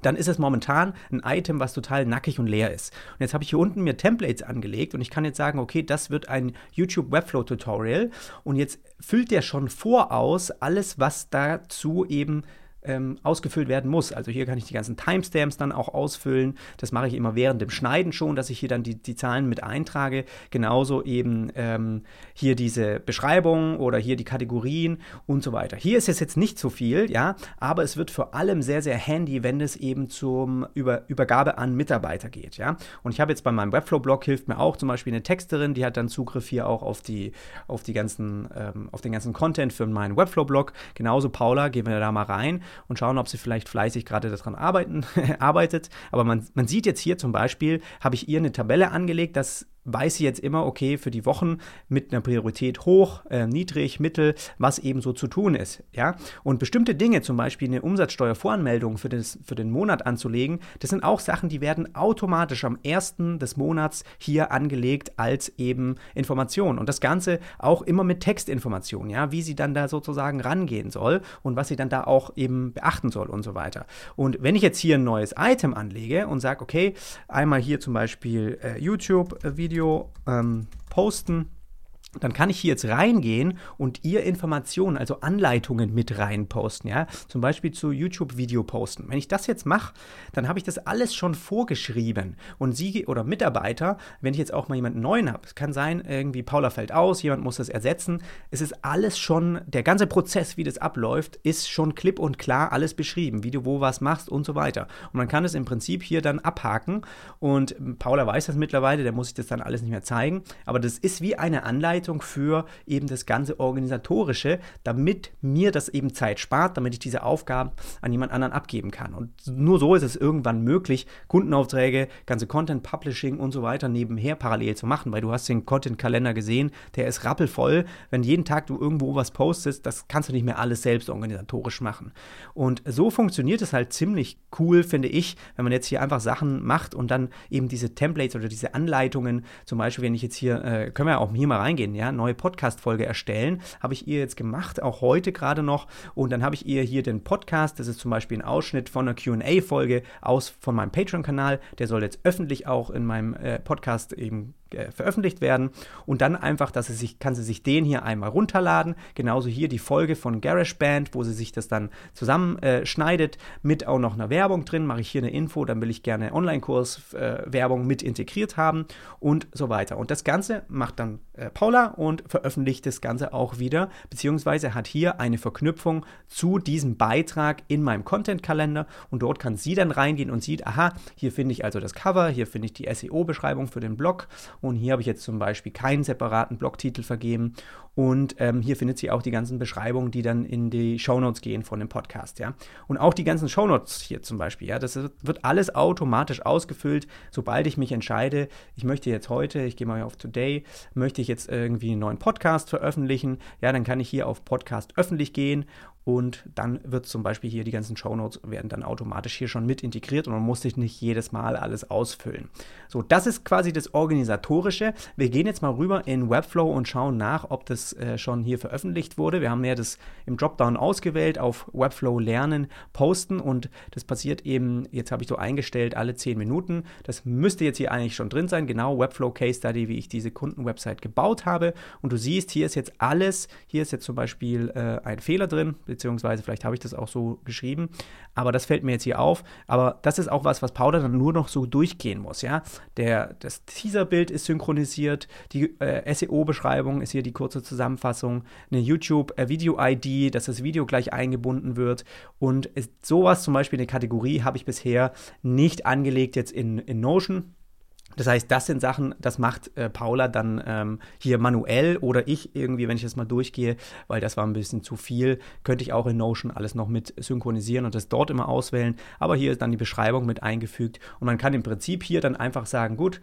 dann 0.01 0.15
ist 0.15 0.27
es 0.27 0.37
momentan 0.37 0.93
ein 1.11 1.21
Item, 1.25 1.59
was 1.59 1.73
total 1.73 2.05
nackig 2.05 2.39
und 2.39 2.47
leer 2.47 2.71
ist. 2.73 2.93
Und 3.13 3.21
jetzt 3.21 3.33
habe 3.33 3.43
ich 3.43 3.49
hier 3.49 3.59
unten 3.59 3.83
mir 3.83 3.97
Templates 3.97 4.43
angelegt 4.43 4.93
und 4.93 5.01
ich 5.01 5.09
kann 5.09 5.25
jetzt 5.25 5.37
sagen, 5.37 5.59
okay, 5.59 5.83
das 5.83 6.09
wird 6.09 6.29
ein 6.29 6.53
YouTube 6.71 7.11
Webflow 7.11 7.43
Tutorial 7.43 8.11
und 8.43 8.55
jetzt 8.55 8.79
füllt 8.99 9.31
der 9.31 9.41
schon 9.41 9.69
voraus 9.69 10.51
alles, 10.51 10.99
was 10.99 11.29
dazu 11.29 12.05
eben 12.05 12.43
ähm, 12.83 13.17
ausgefüllt 13.23 13.67
werden 13.67 13.89
muss. 13.89 14.13
Also 14.13 14.31
hier 14.31 14.45
kann 14.45 14.57
ich 14.57 14.65
die 14.65 14.73
ganzen 14.73 14.97
Timestamps 14.97 15.57
dann 15.57 15.71
auch 15.71 15.89
ausfüllen. 15.89 16.57
Das 16.77 16.91
mache 16.91 17.07
ich 17.07 17.13
immer 17.13 17.35
während 17.35 17.61
dem 17.61 17.69
Schneiden 17.69 18.11
schon, 18.11 18.35
dass 18.35 18.49
ich 18.49 18.59
hier 18.59 18.69
dann 18.69 18.83
die, 18.83 18.95
die 18.95 19.15
Zahlen 19.15 19.49
mit 19.49 19.63
eintrage. 19.63 20.25
Genauso 20.49 21.03
eben 21.03 21.51
ähm, 21.55 22.03
hier 22.33 22.55
diese 22.55 22.99
Beschreibung 22.99 23.77
oder 23.79 23.97
hier 23.97 24.15
die 24.15 24.23
Kategorien 24.23 24.99
und 25.25 25.43
so 25.43 25.51
weiter. 25.51 25.77
Hier 25.77 25.97
ist 25.97 26.09
es 26.09 26.19
jetzt 26.19 26.37
nicht 26.37 26.57
so 26.57 26.69
viel, 26.69 27.11
ja, 27.11 27.35
aber 27.59 27.83
es 27.83 27.97
wird 27.97 28.11
vor 28.11 28.33
allem 28.33 28.61
sehr, 28.61 28.81
sehr 28.81 28.97
handy, 28.97 29.43
wenn 29.43 29.59
es 29.61 29.75
eben 29.75 30.09
zum 30.09 30.65
Über 30.73 31.03
Übergabe 31.09 31.57
an 31.57 31.75
Mitarbeiter 31.75 32.29
geht, 32.29 32.57
ja. 32.57 32.77
Und 33.03 33.11
ich 33.11 33.19
habe 33.19 33.31
jetzt 33.31 33.43
bei 33.43 33.51
meinem 33.51 33.71
Webflow-Blog 33.71 34.23
hilft 34.23 34.47
mir 34.47 34.59
auch 34.59 34.77
zum 34.77 34.87
Beispiel 34.87 35.13
eine 35.13 35.23
Texterin, 35.23 35.73
die 35.73 35.85
hat 35.85 35.97
dann 35.97 36.07
Zugriff 36.07 36.47
hier 36.47 36.67
auch 36.67 36.81
auf 36.81 37.01
die, 37.01 37.33
auf 37.67 37.83
die 37.83 37.93
ganzen, 37.93 38.47
ähm, 38.55 38.89
auf 38.91 39.01
den 39.01 39.11
ganzen 39.11 39.33
Content 39.33 39.73
für 39.73 39.85
meinen 39.85 40.15
Webflow-Blog. 40.15 40.73
Genauso 40.95 41.29
Paula, 41.29 41.69
gehen 41.69 41.85
wir 41.85 41.99
da 41.99 42.11
mal 42.11 42.23
rein 42.23 42.61
und 42.87 42.99
schauen, 42.99 43.17
ob 43.17 43.27
sie 43.27 43.37
vielleicht 43.37 43.69
fleißig 43.69 44.05
gerade 44.05 44.29
daran 44.29 44.55
arbeiten, 44.55 45.05
arbeitet. 45.39 45.89
Aber 46.11 46.23
man, 46.23 46.47
man 46.53 46.67
sieht 46.67 46.85
jetzt 46.85 46.99
hier 46.99 47.17
zum 47.17 47.31
Beispiel, 47.31 47.81
habe 48.01 48.15
ich 48.15 48.27
ihr 48.29 48.39
eine 48.39 48.51
Tabelle 48.51 48.91
angelegt, 48.91 49.35
dass 49.35 49.67
weiß 49.85 50.15
sie 50.15 50.23
jetzt 50.23 50.39
immer, 50.39 50.65
okay, 50.65 50.97
für 50.97 51.11
die 51.11 51.25
Wochen 51.25 51.57
mit 51.87 52.11
einer 52.11 52.21
Priorität 52.21 52.85
hoch, 52.85 53.25
äh, 53.29 53.47
niedrig, 53.47 53.99
mittel, 53.99 54.35
was 54.57 54.79
eben 54.79 55.01
so 55.01 55.13
zu 55.13 55.27
tun 55.27 55.55
ist. 55.55 55.83
Ja? 55.93 56.15
Und 56.43 56.59
bestimmte 56.59 56.95
Dinge, 56.95 57.21
zum 57.21 57.37
Beispiel 57.37 57.67
eine 57.67 57.81
Umsatzsteuervoranmeldung 57.81 58.97
für, 58.97 59.09
das, 59.09 59.39
für 59.43 59.55
den 59.55 59.71
Monat 59.71 60.05
anzulegen, 60.05 60.59
das 60.79 60.89
sind 60.89 61.03
auch 61.03 61.19
Sachen, 61.19 61.49
die 61.49 61.61
werden 61.61 61.95
automatisch 61.95 62.63
am 62.65 62.77
ersten 62.83 63.39
des 63.39 63.57
Monats 63.57 64.03
hier 64.17 64.51
angelegt 64.51 65.13
als 65.17 65.49
eben 65.57 65.95
Information. 66.15 66.77
Und 66.77 66.89
das 66.89 67.01
Ganze 67.01 67.39
auch 67.57 67.81
immer 67.81 68.03
mit 68.03 68.21
Textinformation, 68.21 69.09
ja, 69.09 69.31
wie 69.31 69.41
sie 69.41 69.55
dann 69.55 69.73
da 69.73 69.87
sozusagen 69.87 70.41
rangehen 70.41 70.91
soll 70.91 71.21
und 71.41 71.55
was 71.55 71.69
sie 71.69 71.75
dann 71.75 71.89
da 71.89 72.03
auch 72.03 72.31
eben 72.35 72.73
beachten 72.73 73.09
soll 73.11 73.27
und 73.27 73.43
so 73.43 73.55
weiter. 73.55 73.85
Und 74.15 74.41
wenn 74.41 74.55
ich 74.55 74.61
jetzt 74.61 74.79
hier 74.79 74.95
ein 74.95 75.03
neues 75.03 75.33
Item 75.37 75.73
anlege 75.73 76.27
und 76.27 76.39
sage, 76.39 76.61
okay, 76.61 76.93
einmal 77.27 77.59
hier 77.59 77.79
zum 77.79 77.93
Beispiel 77.93 78.59
äh, 78.61 78.79
YouTube-Video, 78.79 79.68
Video 79.69 80.09
ähm, 80.25 80.65
posten 80.89 81.51
dann 82.19 82.33
kann 82.33 82.49
ich 82.49 82.59
hier 82.59 82.69
jetzt 82.69 82.85
reingehen 82.85 83.59
und 83.77 84.03
ihr 84.03 84.23
Informationen, 84.23 84.97
also 84.97 85.19
Anleitungen 85.21 85.93
mit 85.93 86.17
rein 86.17 86.47
posten, 86.47 86.87
ja, 86.87 87.05
zum 87.27 87.39
Beispiel 87.39 87.71
zu 87.71 87.91
YouTube-Video 87.91 88.63
posten. 88.63 89.05
Wenn 89.07 89.19
ich 89.19 89.27
das 89.27 89.45
jetzt 89.45 89.65
mache, 89.65 89.93
dann 90.33 90.47
habe 90.47 90.57
ich 90.57 90.63
das 90.63 90.79
alles 90.79 91.13
schon 91.13 91.35
vorgeschrieben. 91.35 92.35
Und 92.57 92.73
Sie 92.73 93.05
oder 93.05 93.23
Mitarbeiter, 93.23 93.97
wenn 94.21 94.33
ich 94.33 94.39
jetzt 94.39 94.53
auch 94.53 94.69
mal 94.69 94.75
jemanden 94.75 95.01
neuen 95.01 95.31
habe, 95.31 95.41
es 95.45 95.53
kann 95.53 95.71
sein, 95.71 96.01
irgendwie 96.01 96.41
Paula 96.41 96.71
fällt 96.71 96.91
aus, 96.91 97.21
jemand 97.21 97.43
muss 97.43 97.57
das 97.57 97.69
ersetzen, 97.69 98.23
es 98.49 98.61
ist 98.61 98.83
alles 98.83 99.19
schon, 99.19 99.61
der 99.67 99.83
ganze 99.83 100.07
Prozess, 100.07 100.57
wie 100.57 100.63
das 100.63 100.79
abläuft, 100.79 101.35
ist 101.43 101.69
schon 101.69 101.93
klipp 101.93 102.17
und 102.17 102.39
klar 102.39 102.71
alles 102.71 102.95
beschrieben, 102.95 103.43
wie 103.43 103.51
du 103.51 103.65
wo 103.65 103.81
was 103.81 104.01
machst 104.01 104.29
und 104.29 104.45
so 104.45 104.55
weiter. 104.55 104.87
Und 105.13 105.17
man 105.17 105.27
kann 105.27 105.45
es 105.45 105.53
im 105.53 105.65
Prinzip 105.65 106.01
hier 106.01 106.23
dann 106.23 106.39
abhaken. 106.39 107.01
Und 107.37 107.99
Paula 107.99 108.25
weiß 108.25 108.47
das 108.47 108.55
mittlerweile, 108.55 109.03
der 109.03 109.11
muss 109.11 109.27
ich 109.27 109.33
das 109.35 109.47
dann 109.47 109.61
alles 109.61 109.81
nicht 109.81 109.91
mehr 109.91 110.01
zeigen, 110.01 110.43
aber 110.65 110.79
das 110.79 110.97
ist 110.97 111.21
wie 111.21 111.35
eine 111.35 111.63
Anleitung, 111.63 111.98
Anleitung 111.99 112.21
für 112.21 112.65
eben 112.87 113.07
das 113.07 113.25
ganze 113.25 113.59
Organisatorische, 113.59 114.59
damit 114.83 115.31
mir 115.41 115.71
das 115.71 115.89
eben 115.89 116.13
Zeit 116.13 116.39
spart, 116.39 116.77
damit 116.77 116.93
ich 116.93 116.99
diese 116.99 117.23
Aufgaben 117.23 117.71
an 118.01 118.11
jemand 118.13 118.31
anderen 118.31 118.53
abgeben 118.53 118.89
kann. 118.89 119.13
Und 119.13 119.31
nur 119.47 119.79
so 119.79 119.95
ist 119.95 120.03
es 120.03 120.15
irgendwann 120.15 120.63
möglich, 120.63 121.07
Kundenaufträge, 121.27 122.07
ganze 122.25 122.47
Content 122.47 122.83
Publishing 122.83 123.37
und 123.37 123.51
so 123.51 123.63
weiter 123.63 123.89
nebenher 123.89 124.35
parallel 124.35 124.75
zu 124.75 124.85
machen, 124.85 125.11
weil 125.11 125.21
du 125.21 125.31
hast 125.31 125.49
den 125.49 125.65
Content-Kalender 125.65 126.33
gesehen, 126.33 126.71
der 126.95 127.07
ist 127.07 127.25
rappelvoll. 127.25 127.85
Wenn 128.11 128.23
jeden 128.23 128.45
Tag 128.45 128.67
du 128.67 128.79
irgendwo 128.79 129.15
was 129.15 129.31
postest, 129.31 129.85
das 129.85 130.07
kannst 130.07 130.29
du 130.29 130.33
nicht 130.33 130.45
mehr 130.45 130.59
alles 130.59 130.81
selbst 130.81 131.09
organisatorisch 131.09 131.81
machen. 131.81 132.13
Und 132.53 132.81
so 132.85 133.09
funktioniert 133.09 133.61
es 133.61 133.73
halt 133.73 133.91
ziemlich 133.91 134.37
cool, 134.57 134.83
finde 134.83 135.09
ich, 135.09 135.35
wenn 135.57 135.65
man 135.65 135.73
jetzt 135.73 135.87
hier 135.87 136.01
einfach 136.01 136.21
Sachen 136.21 136.65
macht 136.65 136.95
und 136.95 137.11
dann 137.11 137.29
eben 137.49 137.67
diese 137.67 137.93
Templates 137.93 138.35
oder 138.35 138.47
diese 138.47 138.73
Anleitungen, 138.73 139.43
zum 139.65 139.77
Beispiel, 139.77 140.05
wenn 140.05 140.15
ich 140.15 140.21
jetzt 140.21 140.35
hier, 140.35 140.63
äh, 140.63 140.91
können 140.91 141.09
wir 141.09 141.19
auch 141.19 141.33
hier 141.33 141.47
mal 141.47 141.57
reingehen, 141.57 141.88
Ideen, 141.89 141.95
ja, 141.95 142.11
neue 142.11 142.33
Podcast-Folge 142.33 143.05
erstellen. 143.05 143.61
Habe 143.81 143.93
ich 143.93 144.07
ihr 144.07 144.19
jetzt 144.19 144.37
gemacht, 144.37 144.81
auch 144.81 145.01
heute 145.01 145.31
gerade 145.31 145.63
noch. 145.63 145.87
Und 146.15 146.31
dann 146.31 146.43
habe 146.43 146.55
ich 146.55 146.65
ihr 146.65 146.83
hier 146.83 147.03
den 147.03 147.23
Podcast, 147.23 147.79
das 147.79 147.87
ist 147.87 147.99
zum 147.99 148.11
Beispiel 148.11 148.39
ein 148.39 148.45
Ausschnitt 148.45 148.89
von 148.89 149.07
einer 149.07 149.15
QA-Folge 149.15 150.03
aus 150.21 150.49
von 150.49 150.75
meinem 150.75 150.91
Patreon-Kanal. 150.91 151.59
Der 151.77 151.87
soll 151.87 152.03
jetzt 152.03 152.19
öffentlich 152.23 152.67
auch 152.67 152.89
in 152.89 153.05
meinem 153.05 153.33
äh, 153.35 153.59
Podcast 153.59 154.13
eben 154.13 154.53
äh, 154.73 154.91
veröffentlicht 154.91 155.41
werden 155.41 155.71
und 156.05 156.21
dann 156.21 156.35
einfach, 156.35 156.71
dass 156.71 156.87
sie 156.87 156.93
sich, 156.93 157.19
kann 157.19 157.35
sie 157.35 157.43
sich 157.43 157.63
den 157.63 157.85
hier 157.85 158.03
einmal 158.03 158.29
runterladen. 158.29 158.95
Genauso 159.15 159.49
hier 159.49 159.67
die 159.67 159.79
Folge 159.79 160.15
von 160.15 160.41
GarageBand, 160.41 161.13
wo 161.13 161.23
sie 161.23 161.33
sich 161.33 161.51
das 161.51 161.67
dann 161.67 161.89
zusammenschneidet, 162.13 163.35
äh, 163.35 163.39
mit 163.61 163.87
auch 163.87 163.99
noch 163.99 164.13
einer 164.13 164.29
Werbung 164.29 164.65
drin. 164.65 164.85
Mache 164.85 165.01
ich 165.01 165.09
hier 165.09 165.21
eine 165.21 165.31
Info, 165.31 165.65
dann 165.65 165.81
will 165.81 165.89
ich 165.89 166.03
gerne 166.03 166.33
Online-Kurs-Werbung 166.33 167.81
äh, 167.81 167.85
mit 167.85 168.01
integriert 168.01 168.57
haben 168.57 168.85
und 169.19 169.47
so 169.51 169.69
weiter. 169.69 169.97
Und 169.97 170.11
das 170.11 170.23
Ganze 170.23 170.63
macht 170.67 170.99
dann 170.99 171.19
Paula 171.53 171.87
und 171.87 172.23
veröffentlicht 172.27 172.85
das 172.85 173.01
Ganze 173.01 173.33
auch 173.33 173.59
wieder, 173.59 173.89
beziehungsweise 174.09 174.73
hat 174.73 174.87
hier 174.87 175.19
eine 175.19 175.37
Verknüpfung 175.37 176.05
zu 176.27 176.59
diesem 176.59 176.97
Beitrag 176.97 177.63
in 177.67 177.81
meinem 177.81 178.03
Content-Kalender 178.03 178.87
und 179.09 179.21
dort 179.21 179.39
kann 179.39 179.55
sie 179.55 179.75
dann 179.75 179.91
reingehen 179.91 180.29
und 180.29 180.43
sieht, 180.43 180.67
aha, 180.67 180.93
hier 181.15 181.31
finde 181.31 181.53
ich 181.53 181.63
also 181.63 181.79
das 181.79 181.93
Cover, 181.93 182.29
hier 182.29 182.47
finde 182.47 182.67
ich 182.67 182.73
die 182.73 182.93
SEO-Beschreibung 182.93 183.67
für 183.67 183.79
den 183.79 183.97
Blog 183.97 184.27
und 184.61 184.75
hier 184.75 184.93
habe 184.93 185.01
ich 185.01 185.07
jetzt 185.07 185.23
zum 185.23 185.39
Beispiel 185.39 185.71
keinen 185.71 186.03
separaten 186.03 186.57
Blogtitel 186.57 187.03
vergeben 187.03 187.53
und 187.95 188.35
ähm, 188.39 188.61
hier 188.61 188.77
findet 188.77 188.97
sie 188.97 189.11
auch 189.11 189.21
die 189.21 189.31
ganzen 189.31 189.59
Beschreibungen, 189.59 190.11
die 190.11 190.21
dann 190.21 190.45
in 190.45 190.69
die 190.69 190.99
Shownotes 190.99 191.41
gehen 191.41 191.63
von 191.63 191.79
dem 191.79 191.89
Podcast, 191.89 192.39
ja. 192.39 192.53
Und 192.87 192.97
auch 192.97 193.13
die 193.13 193.23
ganzen 193.25 193.49
Shownotes 193.49 193.99
hier 193.99 194.21
zum 194.21 194.37
Beispiel, 194.37 194.69
ja, 194.69 194.79
das 194.79 194.97
wird 195.21 195.43
alles 195.43 195.75
automatisch 195.75 196.45
ausgefüllt, 196.45 197.07
sobald 197.31 197.67
ich 197.67 197.77
mich 197.77 197.91
entscheide, 197.91 198.47
ich 198.75 198.83
möchte 198.83 199.09
jetzt 199.09 199.29
heute, 199.29 199.61
ich 199.63 199.75
gehe 199.75 199.87
mal 199.87 200.03
auf 200.03 200.15
Today, 200.15 200.63
möchte 200.93 201.21
ich 201.21 201.27
jetzt 201.27 201.49
irgendwie 201.49 201.91
einen 201.91 201.99
neuen 201.99 202.19
Podcast 202.19 202.69
veröffentlichen, 202.69 203.39
ja, 203.61 203.71
dann 203.71 203.83
kann 203.83 203.99
ich 203.99 204.09
hier 204.09 204.27
auf 204.27 204.45
Podcast 204.45 204.97
öffentlich 204.97 205.33
gehen 205.33 205.65
und 206.05 206.43
dann 206.55 206.79
wird 206.83 207.05
zum 207.05 207.21
Beispiel 207.21 207.49
hier 207.49 207.63
die 207.63 207.71
ganzen 207.71 207.95
Shownotes 207.95 208.39
werden 208.43 208.69
dann 208.69 208.83
automatisch 208.83 209.37
hier 209.37 209.47
schon 209.47 209.65
mit 209.65 209.83
integriert 209.83 210.27
und 210.27 210.33
man 210.33 210.41
muss 210.41 210.61
sich 210.61 210.75
nicht 210.75 210.99
jedes 211.01 211.31
Mal 211.31 211.55
alles 211.55 211.91
ausfüllen. 211.91 212.49
So, 212.87 213.03
das 213.03 213.27
ist 213.27 213.45
quasi 213.45 213.73
das 213.73 213.93
Organisatorische. 213.93 214.48
Wir 215.15 215.29
gehen 215.29 215.45
jetzt 215.45 215.61
mal 215.61 215.69
rüber 215.71 216.07
in 216.07 216.29
Webflow 216.29 216.71
und 216.71 216.87
schauen 216.87 217.17
nach, 217.17 217.51
ob 217.51 217.65
das 217.67 217.93
äh, 217.93 218.17
schon 218.17 218.43
hier 218.43 218.57
veröffentlicht 218.57 219.17
wurde. 219.17 219.41
Wir 219.41 219.51
haben 219.51 219.63
ja 219.63 219.75
das 219.75 219.99
im 220.25 220.37
Dropdown 220.37 220.75
ausgewählt 220.75 221.37
auf 221.37 221.69
Webflow 221.71 222.17
lernen, 222.17 222.67
posten 222.91 223.39
und 223.39 223.69
das 223.91 224.03
passiert 224.03 224.45
eben, 224.45 224.87
jetzt 224.91 225.11
habe 225.11 225.21
ich 225.21 225.29
so 225.29 225.35
eingestellt, 225.35 225.95
alle 225.95 226.15
10 226.15 226.37
Minuten. 226.37 226.83
Das 227.03 227.25
müsste 227.25 227.63
jetzt 227.63 227.77
hier 227.77 227.91
eigentlich 227.91 228.15
schon 228.15 228.29
drin 228.29 228.47
sein, 228.47 228.65
genau 228.65 228.97
Webflow 228.97 229.31
Case 229.31 229.59
Study, 229.59 229.87
wie 229.87 229.97
ich 229.97 230.09
diese 230.09 230.31
Kundenwebsite 230.31 231.01
gebaut 231.01 231.45
habe. 231.45 231.73
Und 232.01 232.11
du 232.11 232.17
siehst, 232.17 232.49
hier 232.49 232.65
ist 232.65 232.75
jetzt 232.75 232.93
alles, 232.97 233.49
hier 233.67 233.83
ist 233.83 233.91
jetzt 233.91 234.05
zum 234.05 234.15
Beispiel 234.15 234.69
äh, 234.73 235.05
ein 235.05 235.19
Fehler 235.19 235.45
drin, 235.45 235.75
beziehungsweise 235.85 236.41
vielleicht 236.41 236.65
habe 236.65 236.75
ich 236.75 236.79
das 236.79 236.95
auch 236.95 237.07
so 237.07 237.39
geschrieben, 237.45 237.89
aber 238.33 238.51
das 238.51 238.65
fällt 238.65 238.83
mir 238.83 238.93
jetzt 238.93 239.03
hier 239.03 239.19
auf. 239.19 239.43
Aber 239.67 239.99
das 240.01 240.17
ist 240.17 240.31
auch 240.31 240.43
was, 240.43 240.61
was 240.61 240.71
Powder 240.71 241.01
dann 241.01 241.17
nur 241.17 241.33
noch 241.33 241.49
so 241.49 241.65
durchgehen 241.65 242.19
muss, 242.19 242.41
ja. 242.41 242.63
Der, 242.97 243.35
das 243.39 243.65
Teaserbild 243.65 244.31
ist 244.31 244.38
synchronisiert, 244.45 245.27
die 245.51 245.79
äh, 245.79 246.13
SEO-Beschreibung 246.13 247.01
ist 247.01 247.11
hier 247.11 247.23
die 247.23 247.31
kurze 247.31 247.61
Zusammenfassung, 247.61 248.43
eine 248.71 248.81
YouTube-Video-ID, 248.81 250.05
äh, 250.05 250.29
dass 250.31 250.45
das 250.45 250.63
Video 250.63 250.85
gleich 250.85 251.13
eingebunden 251.13 251.75
wird. 251.75 252.05
Und 252.39 252.65
ist 252.67 253.05
sowas 253.05 253.43
zum 253.43 253.53
Beispiel 253.53 253.79
eine 253.79 253.87
Kategorie 253.87 254.41
habe 254.41 254.57
ich 254.57 254.65
bisher 254.65 255.13
nicht 255.41 255.85
angelegt 255.85 256.35
jetzt 256.35 256.51
in, 256.51 256.79
in 256.79 256.99
Notion 256.99 257.55
das 258.19 258.27
heißt, 258.27 258.51
das 258.51 258.65
sind 258.65 258.81
Sachen, 258.81 259.15
das 259.17 259.37
macht 259.37 259.71
äh, 259.77 259.89
Paula 259.89 260.27
dann 260.27 260.61
ähm, 260.65 260.99
hier 261.19 261.37
manuell 261.37 261.95
oder 261.95 262.27
ich 262.27 262.53
irgendwie, 262.53 262.89
wenn 262.89 262.97
ich 262.97 263.03
das 263.03 263.15
mal 263.15 263.23
durchgehe, 263.23 263.77
weil 264.09 264.19
das 264.19 264.35
war 264.35 264.45
ein 264.45 264.51
bisschen 264.51 264.83
zu 264.83 264.97
viel, 264.97 265.39
könnte 265.63 265.85
ich 265.85 265.93
auch 265.93 266.05
in 266.05 266.17
Notion 266.17 266.51
alles 266.51 266.75
noch 266.75 266.89
mit 266.89 267.13
synchronisieren 267.17 267.85
und 267.85 267.95
das 267.95 268.09
dort 268.09 268.29
immer 268.29 268.49
auswählen. 268.49 268.97
Aber 269.19 269.37
hier 269.37 269.53
ist 269.53 269.61
dann 269.61 269.71
die 269.71 269.77
Beschreibung 269.77 270.25
mit 270.25 270.43
eingefügt 270.43 270.99
und 271.21 271.27
man 271.27 271.37
kann 271.37 271.53
im 271.53 271.63
Prinzip 271.63 272.03
hier 272.03 272.19
dann 272.19 272.35
einfach 272.35 272.65
sagen, 272.65 272.97
gut, 272.97 273.21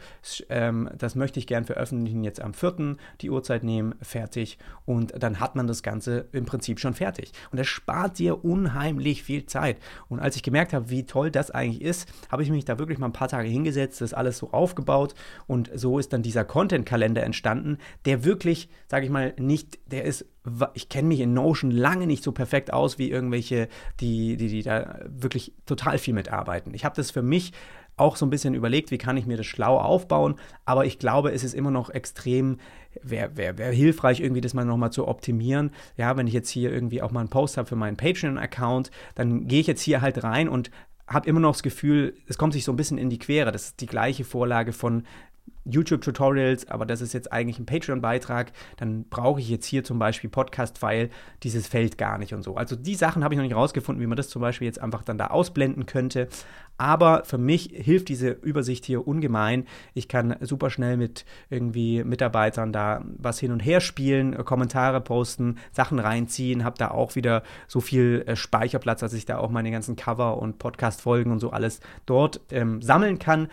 ähm, 0.49 0.89
das 0.97 1.15
möchte 1.15 1.41
ich 1.41 1.47
gern 1.47 1.67
veröffentlichen 1.67 2.25
jetzt 2.25 2.41
am 2.41 2.55
4. 2.55 2.97
die 3.21 3.29
Uhrzeit 3.29 3.65
nehmen, 3.65 3.97
fertig 4.01 4.57
und 4.87 5.13
dann 5.23 5.41
hat 5.41 5.57
man 5.57 5.67
das 5.67 5.83
Ganze 5.83 6.25
im 6.33 6.47
Prinzip 6.47 6.81
schon 6.81 6.95
fertig. 6.95 7.33
Und 7.51 7.61
das 7.61 7.67
spart 7.67 8.19
dir 8.19 8.43
unheimlich 8.47 9.23
viel 9.23 9.45
Zeit. 9.45 9.77
Und 10.09 10.21
als 10.21 10.37
ich 10.37 10.43
gemerkt 10.43 10.73
habe, 10.73 10.89
wie 10.89 11.05
toll 11.05 11.31
das 11.31 11.51
eigentlich 11.51 11.83
ist, 11.83 12.09
habe 12.31 12.43
ich 12.43 12.51
mich 12.51 12.65
da 12.65 12.79
wirklich 12.79 12.99
mal 12.99 13.09
ein 13.09 13.13
paar 13.13 13.29
Tage 13.29 13.51
hingesetzt, 13.51 14.01
das 14.01 14.15
alles 14.15 14.39
so 14.39 14.53
aufgebaut 14.53 14.86
aufgebaut 14.87 15.15
und 15.47 15.71
so 15.75 15.99
ist 15.99 16.13
dann 16.13 16.23
dieser 16.23 16.45
Content-Kalender 16.45 17.23
entstanden, 17.23 17.79
der 18.05 18.25
wirklich, 18.25 18.69
sage 18.89 19.05
ich 19.05 19.11
mal, 19.11 19.35
nicht, 19.39 19.79
der 19.91 20.05
ist, 20.05 20.27
ich 20.75 20.89
kenne 20.89 21.09
mich 21.09 21.21
in 21.21 21.35
Notion 21.35 21.71
lange 21.71 22.07
nicht 22.07 22.23
so 22.23 22.33
perfekt 22.33 22.73
aus 22.73 22.99
wie 22.99 23.11
irgendwelche, 23.11 23.69
die, 24.01 24.37
die, 24.37 24.49
die 24.49 24.63
da 24.63 25.01
wirklich 25.07 25.53
total 25.67 25.99
viel 25.99 26.15
mitarbeiten. 26.15 26.75
Ich 26.75 26.85
habe 26.85 26.97
das 26.97 27.11
für 27.11 27.23
mich 27.23 27.53
auch 27.99 28.17
so 28.17 28.27
ein 28.27 28.31
bisschen 28.31 28.53
überlegt, 28.53 28.91
wie 28.91 28.99
kann 28.99 29.17
ich 29.17 29.25
mir 29.25 29.39
das 29.39 29.47
schlau 29.47 29.79
aufbauen, 29.79 30.35
aber 30.67 30.85
ich 30.85 30.99
glaube, 30.99 31.33
es 31.33 31.43
ist 31.43 31.55
immer 31.55 31.71
noch 31.71 31.89
extrem, 31.89 32.59
wäre 33.03 33.37
wär, 33.37 33.57
wär 33.57 33.71
hilfreich, 33.73 34.21
irgendwie 34.21 34.43
das 34.43 34.53
mal 34.53 34.67
nochmal 34.67 34.93
zu 34.93 35.09
optimieren. 35.09 35.71
Ja, 35.97 36.15
wenn 36.17 36.27
ich 36.27 36.35
jetzt 36.35 36.51
hier 36.51 36.71
irgendwie 36.71 37.01
auch 37.01 37.11
mal 37.11 37.21
einen 37.21 37.31
Post 37.31 37.57
habe 37.57 37.69
für 37.69 37.77
meinen 37.77 37.97
Patreon-Account, 37.97 38.91
dann 39.15 39.49
gehe 39.49 39.61
ich 39.61 39.67
jetzt 39.67 39.81
hier 39.81 40.03
halt 40.03 40.23
rein 40.23 40.51
und 40.51 40.71
habe 41.07 41.29
immer 41.29 41.41
noch 41.41 41.53
das 41.53 41.63
Gefühl, 41.63 42.17
es 42.27 42.39
kommt 42.39 42.53
sich 42.53 42.65
so 42.65 42.73
ein 42.73 42.77
bisschen 42.77 42.99
in 42.99 43.11
die 43.11 43.19
Quere. 43.19 43.53
Das 43.53 43.67
ist 43.67 43.81
die 43.81 43.87
gleiche 43.87 44.25
Vorlage 44.25 44.73
von 44.73 45.05
YouTube-Tutorials, 45.67 46.69
aber 46.69 46.87
das 46.87 47.01
ist 47.01 47.13
jetzt 47.13 47.33
eigentlich 47.33 47.59
ein 47.59 47.67
Patreon-Beitrag, 47.67 48.53
dann 48.77 49.05
brauche 49.05 49.41
ich 49.41 49.49
jetzt 49.49 49.67
hier 49.67 49.85
zum 49.85 49.99
Beispiel 49.99 50.31
Podcast-File, 50.31 51.11
dieses 51.43 51.67
Feld 51.67 51.99
gar 51.99 52.19
nicht 52.19 52.35
und 52.35 52.43
so. 52.43 52.57
Also 52.57 52.77
die 52.77 52.95
Sachen 52.95 53.25
habe 53.25 53.35
ich 53.35 53.39
noch 53.39 53.45
nicht 53.45 53.57
rausgefunden, 53.57 54.03
wie 54.03 54.07
man 54.07 54.17
das 54.17 54.29
zum 54.29 54.43
Beispiel 54.43 54.67
jetzt 54.67 54.81
einfach 54.81 55.03
dann 55.03 55.19
da 55.19 55.29
ausblenden 55.29 55.87
könnte. 55.87 56.29
Aber 56.79 57.25
für 57.25 57.39
mich 57.39 57.71
hilft 57.73 58.09
diese 58.09 58.31
Übersicht 58.31 58.85
hier 58.85 59.07
ungemein. 59.09 59.67
Ich 59.95 60.09
kann 60.09 60.37
super 60.41 60.69
schnell 60.69 60.97
mit 60.97 61.25
irgendwie 61.49 62.05
Mitarbeitern 62.05 62.73
da 62.73 63.03
was 63.17 63.39
hin 63.39 63.53
und 63.53 63.61
her 63.61 63.81
spielen, 63.81 64.37
Kommentare 64.45 65.01
posten, 65.01 65.57
Sachen 65.73 65.99
reinziehen, 65.99 66.65
habe 66.65 66.77
da 66.77 66.91
auch 66.91 67.15
wieder 67.15 67.43
so 67.67 67.81
viel 67.81 68.25
äh, 68.27 68.37
Speicherplatz, 68.37 69.01
dass 69.01 69.15
ich 69.15 69.25
da 69.25 69.39
auch 69.39 69.51
meine 69.51 69.71
ganzen 69.71 69.97
Cover 69.97 70.37
und 70.37 70.59
Podcast-Folgen 70.59 71.33
und 71.33 71.41
so 71.41 71.51
alles 71.51 71.81
dort 72.05 72.41
ähm, 72.51 72.83
sammeln 72.83 73.19
kann. 73.19 73.49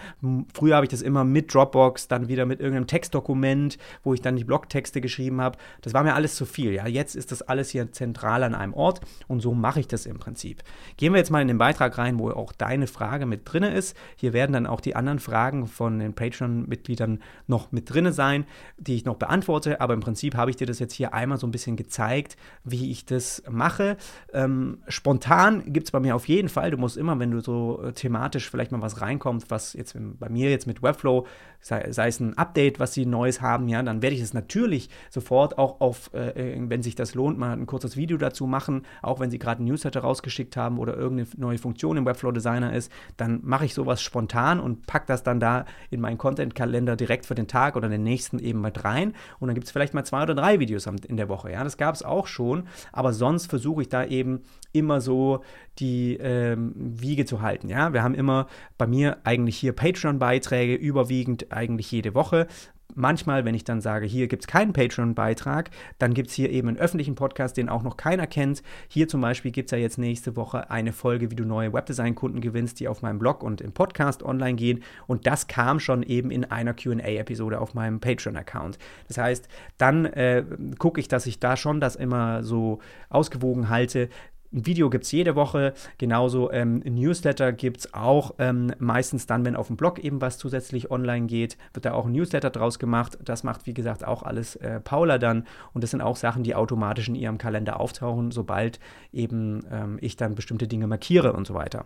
Früher 0.54 0.76
habe 0.76 0.86
ich 0.86 0.92
das 0.92 1.02
immer 1.02 1.24
mit 1.24 1.54
Dropbox, 1.54 2.03
dann 2.08 2.28
wieder 2.28 2.46
mit 2.46 2.60
irgendeinem 2.60 2.88
Textdokument, 2.88 3.78
wo 4.04 4.14
ich 4.14 4.22
dann 4.22 4.36
die 4.36 4.44
Blogtexte 4.44 5.02
geschrieben 5.02 5.42
habe. 5.42 5.58
Das 5.82 5.94
war 5.94 6.04
mir 6.04 6.16
alles 6.16 6.36
zu 6.36 6.46
viel. 6.46 6.74
Ja, 6.74 6.88
jetzt 6.88 7.16
ist 7.16 7.32
das 7.32 7.42
alles 7.42 7.70
hier 7.70 7.92
zentral 7.92 8.44
an 8.44 8.56
einem 8.56 8.74
Ort 8.74 9.02
und 9.28 9.42
so 9.42 9.54
mache 9.54 9.80
ich 9.80 9.88
das 9.88 10.06
im 10.06 10.20
Prinzip. 10.20 10.64
Gehen 10.98 11.14
wir 11.14 11.20
jetzt 11.20 11.32
mal 11.32 11.42
in 11.42 11.48
den 11.48 11.58
Beitrag 11.58 11.98
rein, 11.98 12.20
wo 12.20 12.30
auch 12.32 12.52
deine 12.52 12.88
Frage 12.88 13.26
mit 13.26 13.42
drin 13.46 13.64
ist. 13.64 13.96
Hier 14.16 14.34
werden 14.34 14.54
dann 14.54 14.68
auch 14.68 14.82
die 14.82 14.96
anderen 14.96 15.20
Fragen 15.20 15.68
von 15.68 16.00
den 16.00 16.14
Patreon-Mitgliedern 16.14 17.20
noch 17.48 17.72
mit 17.72 17.94
drin 17.94 18.12
sein, 18.12 18.46
die 18.78 18.96
ich 18.96 19.06
noch 19.06 19.16
beantworte. 19.16 19.82
Aber 19.82 19.94
im 19.94 20.00
Prinzip 20.00 20.36
habe 20.36 20.52
ich 20.52 20.58
dir 20.58 20.68
das 20.68 20.80
jetzt 20.80 20.94
hier 20.94 21.14
einmal 21.14 21.38
so 21.38 21.48
ein 21.48 21.52
bisschen 21.52 21.76
gezeigt, 21.76 22.38
wie 22.64 22.92
ich 22.92 23.06
das 23.06 23.44
mache. 23.50 23.98
Ähm, 24.34 24.80
spontan 24.88 25.72
gibt 25.72 25.88
es 25.88 25.92
bei 25.92 26.00
mir 26.00 26.16
auf 26.16 26.28
jeden 26.28 26.50
Fall. 26.50 26.72
Du 26.72 26.78
musst 26.78 26.98
immer, 26.98 27.20
wenn 27.20 27.32
du 27.32 27.40
so 27.40 27.82
äh, 27.84 27.94
thematisch 27.94 28.50
vielleicht 28.50 28.72
mal 28.72 28.82
was 28.82 29.02
reinkommt, 29.02 29.50
was 29.50 29.74
jetzt 29.74 29.96
bei 30.20 30.30
mir 30.30 30.50
jetzt 30.50 30.68
mit 30.68 30.82
Webflow, 30.82 31.28
sei, 31.94 32.08
es 32.08 32.20
ein 32.20 32.38
Update, 32.38 32.80
was 32.80 32.94
sie 32.94 33.06
Neues 33.06 33.42
haben, 33.42 33.68
ja, 33.68 33.82
dann 33.82 34.02
werde 34.02 34.16
ich 34.16 34.22
es 34.22 34.34
natürlich 34.34 34.90
sofort 35.10 35.58
auch 35.58 35.82
auf, 35.82 36.14
äh, 36.14 36.56
wenn 36.58 36.84
sich 36.84 36.96
das 36.96 37.16
lohnt, 37.16 37.38
mal 37.38 37.54
ein 37.54 37.66
kurzes 37.66 37.98
Video 37.98 38.18
dazu 38.18 38.48
machen, 38.48 38.84
auch 39.02 39.20
wenn 39.20 39.32
sie 39.32 39.40
gerade 39.40 39.64
ein 39.64 39.66
Newsletter 39.66 40.02
rausgeschickt 40.02 40.58
haben 40.58 40.80
oder 40.80 40.96
irgendeine 40.96 41.30
neue 41.38 41.58
Funktion 41.58 41.98
im 41.98 42.06
Webflow 42.06 42.32
Designer 42.32 42.74
ist 42.74 42.92
dann 43.18 43.42
mache 43.44 43.66
ich 43.66 43.74
sowas 43.74 44.02
spontan 44.02 44.60
und 44.60 44.86
packe 44.88 45.06
das 45.08 45.24
dann 45.24 45.40
da 45.40 45.66
in 45.90 46.02
meinen 46.02 46.18
Content-Kalender 46.18 46.96
direkt 46.96 47.26
für 47.26 47.36
den 47.36 47.48
Tag 47.48 47.76
oder 47.76 47.90
den 47.90 48.04
nächsten 48.04 48.40
eben 48.40 48.62
mit 48.62 48.84
rein. 48.84 49.14
Und 49.40 49.48
dann 49.48 49.56
gibt 49.56 49.66
es 49.66 49.72
vielleicht 49.72 49.94
mal 49.94 50.04
zwei 50.04 50.24
oder 50.24 50.36
drei 50.36 50.60
Videos 50.60 50.86
in 50.86 51.18
der 51.18 51.30
Woche. 51.30 51.52
Ja, 51.52 51.64
das 51.64 51.78
gab 51.78 51.96
es 51.96 52.04
auch 52.04 52.28
schon, 52.28 52.64
aber 52.92 53.14
sonst 53.14 53.48
versuche 53.48 53.84
ich 53.84 53.90
da 53.90 54.06
eben 54.06 54.42
immer 54.72 55.02
so 55.02 55.44
die 55.80 56.18
ähm, 56.18 56.74
Wiege 56.76 57.26
zu 57.26 57.42
halten. 57.42 57.70
Ja, 57.70 57.94
wir 57.94 58.04
haben 58.04 58.16
immer 58.16 58.48
bei 58.78 58.88
mir 58.88 59.18
eigentlich 59.24 59.58
hier 59.58 59.74
Patreon-Beiträge 59.74 60.76
überwiegend 60.76 61.52
eigentlich 61.52 61.73
jede 61.80 62.14
Woche 62.14 62.48
manchmal, 62.96 63.46
wenn 63.46 63.56
ich 63.56 63.64
dann 63.64 63.82
sage, 63.82 64.06
hier 64.06 64.28
gibt 64.28 64.44
es 64.44 64.48
keinen 64.48 64.74
Patreon-Beitrag, 64.74 65.70
dann 66.00 66.14
gibt 66.14 66.30
es 66.30 66.36
hier 66.36 66.50
eben 66.50 66.68
einen 66.68 66.78
öffentlichen 66.78 67.16
Podcast, 67.16 67.58
den 67.58 67.70
auch 67.70 67.84
noch 67.84 67.98
keiner 67.98 68.28
kennt. 68.28 68.64
Hier 68.88 69.08
zum 69.08 69.22
Beispiel 69.22 69.52
gibt 69.52 69.68
es 69.68 69.72
ja 69.72 69.78
jetzt 69.78 69.98
nächste 69.98 70.36
Woche 70.36 70.70
eine 70.70 70.94
Folge, 70.94 71.32
wie 71.32 71.36
du 71.36 71.46
neue 71.46 71.74
Webdesign-Kunden 71.74 72.42
gewinnst, 72.42 72.80
die 72.80 72.88
auf 72.88 73.02
meinem 73.02 73.20
Blog 73.20 73.44
und 73.44 73.62
im 73.62 73.72
Podcast 73.72 74.24
online 74.24 74.56
gehen. 74.56 74.84
Und 75.08 75.28
das 75.28 75.48
kam 75.48 75.80
schon 75.80 76.04
eben 76.04 76.32
in 76.32 76.46
einer 76.46 76.74
QA-Episode 76.74 77.60
auf 77.60 77.74
meinem 77.74 78.00
Patreon-Account. 78.00 78.78
Das 79.08 79.18
heißt, 79.18 79.48
dann 79.78 80.06
äh, 80.06 80.44
gucke 80.78 81.00
ich, 81.00 81.08
dass 81.08 81.26
ich 81.26 81.40
da 81.40 81.58
schon 81.58 81.80
das 81.80 81.96
immer 81.96 82.44
so 82.44 82.80
ausgewogen 83.10 83.70
halte, 83.70 84.10
ein 84.54 84.66
Video 84.66 84.90
gibt 84.90 85.06
es 85.06 85.12
jede 85.12 85.36
Woche, 85.36 85.74
genauso 85.98 86.52
ähm, 86.52 86.80
Newsletter 86.80 87.52
gibt 87.52 87.80
es 87.82 87.94
auch 87.94 88.36
ähm, 88.38 88.72
meistens 88.80 89.26
dann, 89.26 89.46
wenn 89.46 89.56
auf 89.56 89.68
dem 89.68 89.78
Blog 89.78 90.00
eben 90.00 90.22
was 90.22 90.38
zusätzlich 90.38 90.92
online 90.92 91.28
geht, 91.28 91.58
wird 91.74 91.86
da 91.86 91.94
auch 91.94 92.06
ein 92.06 92.12
Newsletter 92.12 92.50
draus 92.50 92.80
gemacht. 92.80 93.18
Das 93.24 93.44
macht, 93.44 93.66
wie 93.66 93.74
gesagt, 93.74 94.06
auch 94.06 94.24
alles 94.24 94.56
äh, 94.58 94.80
Paula 94.80 95.18
dann 95.18 95.48
und 95.74 95.84
das 95.84 95.92
sind 95.92 96.02
auch 96.02 96.16
Sachen, 96.16 96.44
die 96.44 96.56
automatisch 96.56 97.08
in 97.08 97.16
ihrem 97.16 97.38
Kalender 97.38 97.80
auftauchen, 97.80 98.32
sobald 98.32 98.80
eben 99.12 99.66
ähm, 99.72 99.98
ich 100.02 100.16
dann 100.16 100.36
bestimmte 100.36 100.68
Dinge 100.68 100.88
markiere 100.88 101.34
und 101.34 101.48
so 101.48 101.54
weiter. 101.54 101.86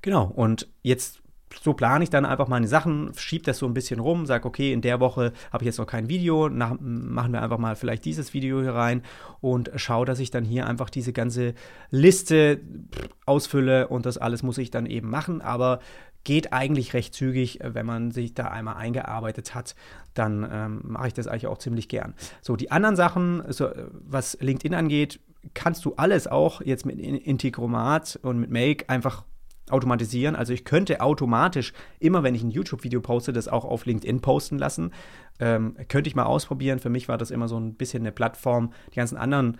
Genau, 0.00 0.24
und 0.24 0.68
jetzt 0.82 1.22
so 1.62 1.72
plane 1.74 2.04
ich 2.04 2.10
dann 2.10 2.24
einfach 2.24 2.48
meine 2.48 2.68
Sachen, 2.68 3.12
schiebe 3.16 3.44
das 3.44 3.58
so 3.58 3.66
ein 3.66 3.74
bisschen 3.74 4.00
rum, 4.00 4.26
sage, 4.26 4.46
okay, 4.46 4.72
in 4.72 4.80
der 4.80 5.00
Woche 5.00 5.32
habe 5.52 5.64
ich 5.64 5.66
jetzt 5.66 5.78
noch 5.78 5.86
kein 5.86 6.08
Video, 6.08 6.48
nach, 6.48 6.76
machen 6.80 7.32
wir 7.32 7.42
einfach 7.42 7.58
mal 7.58 7.76
vielleicht 7.76 8.04
dieses 8.04 8.34
Video 8.34 8.60
hier 8.60 8.74
rein 8.74 9.02
und 9.40 9.70
schaue, 9.76 10.06
dass 10.06 10.18
ich 10.20 10.30
dann 10.30 10.44
hier 10.44 10.66
einfach 10.66 10.90
diese 10.90 11.12
ganze 11.12 11.54
Liste 11.90 12.60
ausfülle 13.26 13.88
und 13.88 14.06
das 14.06 14.18
alles 14.18 14.42
muss 14.42 14.58
ich 14.58 14.70
dann 14.70 14.86
eben 14.86 15.10
machen, 15.10 15.40
aber 15.40 15.80
geht 16.24 16.52
eigentlich 16.52 16.92
recht 16.94 17.14
zügig, 17.14 17.60
wenn 17.62 17.86
man 17.86 18.10
sich 18.10 18.34
da 18.34 18.48
einmal 18.48 18.76
eingearbeitet 18.76 19.54
hat, 19.54 19.74
dann 20.14 20.46
ähm, 20.50 20.80
mache 20.84 21.08
ich 21.08 21.14
das 21.14 21.26
eigentlich 21.26 21.46
auch 21.46 21.58
ziemlich 21.58 21.88
gern. 21.88 22.14
So, 22.42 22.56
die 22.56 22.70
anderen 22.70 22.96
Sachen, 22.96 23.42
so, 23.48 23.70
was 23.92 24.36
LinkedIn 24.40 24.74
angeht, 24.74 25.20
kannst 25.54 25.84
du 25.84 25.94
alles 25.96 26.26
auch 26.26 26.60
jetzt 26.60 26.84
mit 26.84 26.98
Integromat 26.98 28.18
und 28.22 28.40
mit 28.40 28.50
Make 28.50 28.88
einfach 28.88 29.24
automatisieren. 29.70 30.36
Also 30.36 30.52
ich 30.52 30.64
könnte 30.64 31.00
automatisch, 31.00 31.72
immer 31.98 32.22
wenn 32.22 32.34
ich 32.34 32.42
ein 32.42 32.50
YouTube-Video 32.50 33.00
poste, 33.00 33.32
das 33.32 33.48
auch 33.48 33.64
auf 33.64 33.86
LinkedIn 33.86 34.20
posten 34.20 34.58
lassen. 34.58 34.92
Ähm, 35.40 35.76
könnte 35.88 36.08
ich 36.08 36.16
mal 36.16 36.24
ausprobieren. 36.24 36.78
Für 36.78 36.90
mich 36.90 37.08
war 37.08 37.18
das 37.18 37.30
immer 37.30 37.48
so 37.48 37.58
ein 37.58 37.74
bisschen 37.74 38.02
eine 38.02 38.12
Plattform. 38.12 38.72
Die 38.92 38.96
ganzen 38.96 39.16
anderen 39.16 39.58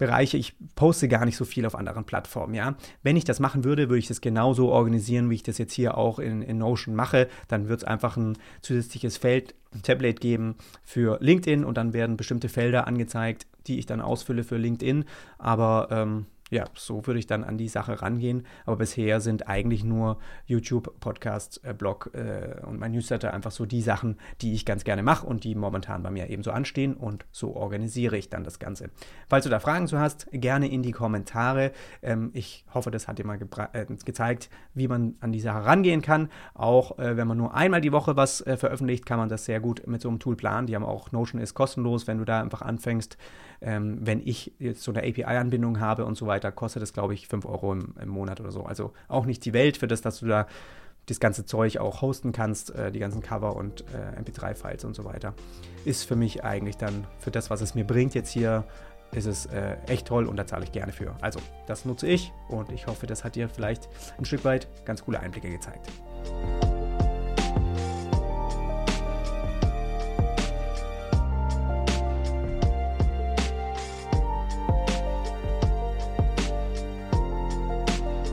Bereiche, 0.00 0.38
ich 0.38 0.54
poste 0.76 1.08
gar 1.08 1.26
nicht 1.26 1.36
so 1.36 1.44
viel 1.44 1.66
auf 1.66 1.74
anderen 1.74 2.04
Plattformen, 2.04 2.54
ja. 2.54 2.74
Wenn 3.02 3.16
ich 3.16 3.24
das 3.24 3.38
machen 3.38 3.64
würde, 3.64 3.90
würde 3.90 3.98
ich 3.98 4.08
das 4.08 4.22
genauso 4.22 4.70
organisieren, 4.70 5.28
wie 5.28 5.34
ich 5.34 5.42
das 5.42 5.58
jetzt 5.58 5.74
hier 5.74 5.98
auch 5.98 6.18
in, 6.18 6.40
in 6.40 6.56
Notion 6.56 6.94
mache. 6.94 7.28
Dann 7.48 7.68
wird 7.68 7.82
es 7.82 7.84
einfach 7.84 8.16
ein 8.16 8.38
zusätzliches 8.62 9.18
Feld, 9.18 9.54
ein 9.74 9.82
Tablet 9.82 10.22
geben 10.22 10.56
für 10.82 11.18
LinkedIn 11.20 11.66
und 11.66 11.76
dann 11.76 11.92
werden 11.92 12.16
bestimmte 12.16 12.48
Felder 12.48 12.86
angezeigt, 12.86 13.46
die 13.66 13.78
ich 13.78 13.84
dann 13.84 14.00
ausfülle 14.00 14.42
für 14.42 14.56
LinkedIn. 14.56 15.04
Aber 15.36 15.88
ähm, 15.90 16.24
ja, 16.50 16.64
so 16.74 17.06
würde 17.06 17.20
ich 17.20 17.26
dann 17.26 17.44
an 17.44 17.58
die 17.58 17.68
Sache 17.68 18.02
rangehen. 18.02 18.46
Aber 18.66 18.76
bisher 18.76 19.20
sind 19.20 19.48
eigentlich 19.48 19.84
nur 19.84 20.18
YouTube, 20.46 20.98
Podcast, 21.00 21.60
äh, 21.64 21.72
Blog 21.72 22.10
äh, 22.12 22.60
und 22.66 22.78
mein 22.78 22.92
Newsletter 22.92 23.32
einfach 23.32 23.52
so 23.52 23.66
die 23.66 23.82
Sachen, 23.82 24.16
die 24.40 24.54
ich 24.54 24.66
ganz 24.66 24.84
gerne 24.84 25.02
mache 25.02 25.26
und 25.26 25.44
die 25.44 25.54
momentan 25.54 26.02
bei 26.02 26.10
mir 26.10 26.28
eben 26.28 26.42
so 26.42 26.50
anstehen. 26.50 26.94
Und 26.94 27.24
so 27.30 27.54
organisiere 27.54 28.16
ich 28.16 28.28
dann 28.30 28.42
das 28.42 28.58
Ganze. 28.58 28.90
Falls 29.28 29.44
du 29.44 29.50
da 29.50 29.60
Fragen 29.60 29.86
zu 29.86 29.98
hast, 29.98 30.26
gerne 30.32 30.68
in 30.68 30.82
die 30.82 30.92
Kommentare. 30.92 31.70
Ähm, 32.02 32.30
ich 32.34 32.64
hoffe, 32.74 32.90
das 32.90 33.06
hat 33.06 33.18
dir 33.18 33.26
mal 33.26 33.38
äh, 33.72 33.86
gezeigt, 34.04 34.50
wie 34.74 34.88
man 34.88 35.14
an 35.20 35.30
die 35.30 35.40
Sache 35.40 35.64
rangehen 35.64 36.02
kann. 36.02 36.30
Auch 36.54 36.98
äh, 36.98 37.16
wenn 37.16 37.28
man 37.28 37.38
nur 37.38 37.54
einmal 37.54 37.80
die 37.80 37.92
Woche 37.92 38.16
was 38.16 38.40
äh, 38.40 38.56
veröffentlicht, 38.56 39.06
kann 39.06 39.18
man 39.18 39.28
das 39.28 39.44
sehr 39.44 39.60
gut 39.60 39.86
mit 39.86 40.02
so 40.02 40.08
einem 40.08 40.18
Tool 40.18 40.34
planen. 40.34 40.66
Die 40.66 40.74
haben 40.74 40.84
auch 40.84 41.12
Notion 41.12 41.40
ist 41.40 41.54
kostenlos, 41.54 42.08
wenn 42.08 42.18
du 42.18 42.24
da 42.24 42.40
einfach 42.40 42.62
anfängst. 42.62 43.16
Ähm, 43.62 43.98
wenn 44.00 44.20
ich 44.26 44.54
jetzt 44.58 44.82
so 44.82 44.90
eine 44.90 45.06
API-Anbindung 45.06 45.80
habe 45.80 46.06
und 46.06 46.16
so 46.16 46.26
weiter 46.26 46.39
weiter, 46.40 46.52
kostet 46.52 46.82
es, 46.82 46.92
glaube 46.92 47.14
ich, 47.14 47.28
5 47.28 47.44
Euro 47.44 47.72
im, 47.72 47.94
im, 48.00 48.08
Monat 48.08 48.40
oder 48.40 48.50
so. 48.50 48.64
Also 48.64 48.92
auch 49.08 49.26
nicht 49.26 49.44
die 49.44 49.52
Welt 49.52 49.76
für 49.76 49.86
das, 49.86 50.00
dass 50.00 50.20
du 50.20 50.26
da 50.26 50.46
das 51.06 51.20
ganze 51.20 51.44
Zeug 51.44 51.78
auch 51.78 52.02
hosten 52.02 52.32
kannst, 52.32 52.74
äh, 52.74 52.92
die 52.92 52.98
ganzen 52.98 53.20
Cover 53.20 53.56
und 53.56 53.84
äh, 53.92 54.20
MP3-Files 54.20 54.84
und 54.84 54.94
so 54.94 55.04
weiter. 55.04 55.34
Ist 55.84 56.04
für 56.04 56.16
mich 56.16 56.44
eigentlich 56.44 56.76
dann, 56.76 57.06
für 57.18 57.30
das, 57.30 57.50
was 57.50 57.60
es 57.60 57.74
mir 57.74 57.84
bringt 57.84 58.14
jetzt 58.14 58.30
hier, 58.30 58.64
ist 59.12 59.26
es 59.26 59.46
äh, 59.46 59.76
echt 59.88 60.06
toll 60.06 60.26
und 60.26 60.36
da 60.36 60.46
zahle 60.46 60.64
ich 60.64 60.72
gerne 60.72 60.92
für. 60.92 61.16
Also, 61.20 61.40
das 61.66 61.84
nutze 61.84 62.06
ich 62.06 62.32
und 62.48 62.70
ich 62.70 62.86
hoffe, 62.86 63.06
das 63.06 63.24
hat 63.24 63.34
dir 63.34 63.48
vielleicht 63.48 63.88
ein 64.18 64.24
Stück 64.24 64.44
weit 64.44 64.68
ganz 64.84 65.04
coole 65.04 65.18
Einblicke 65.18 65.50
gezeigt. 65.50 65.88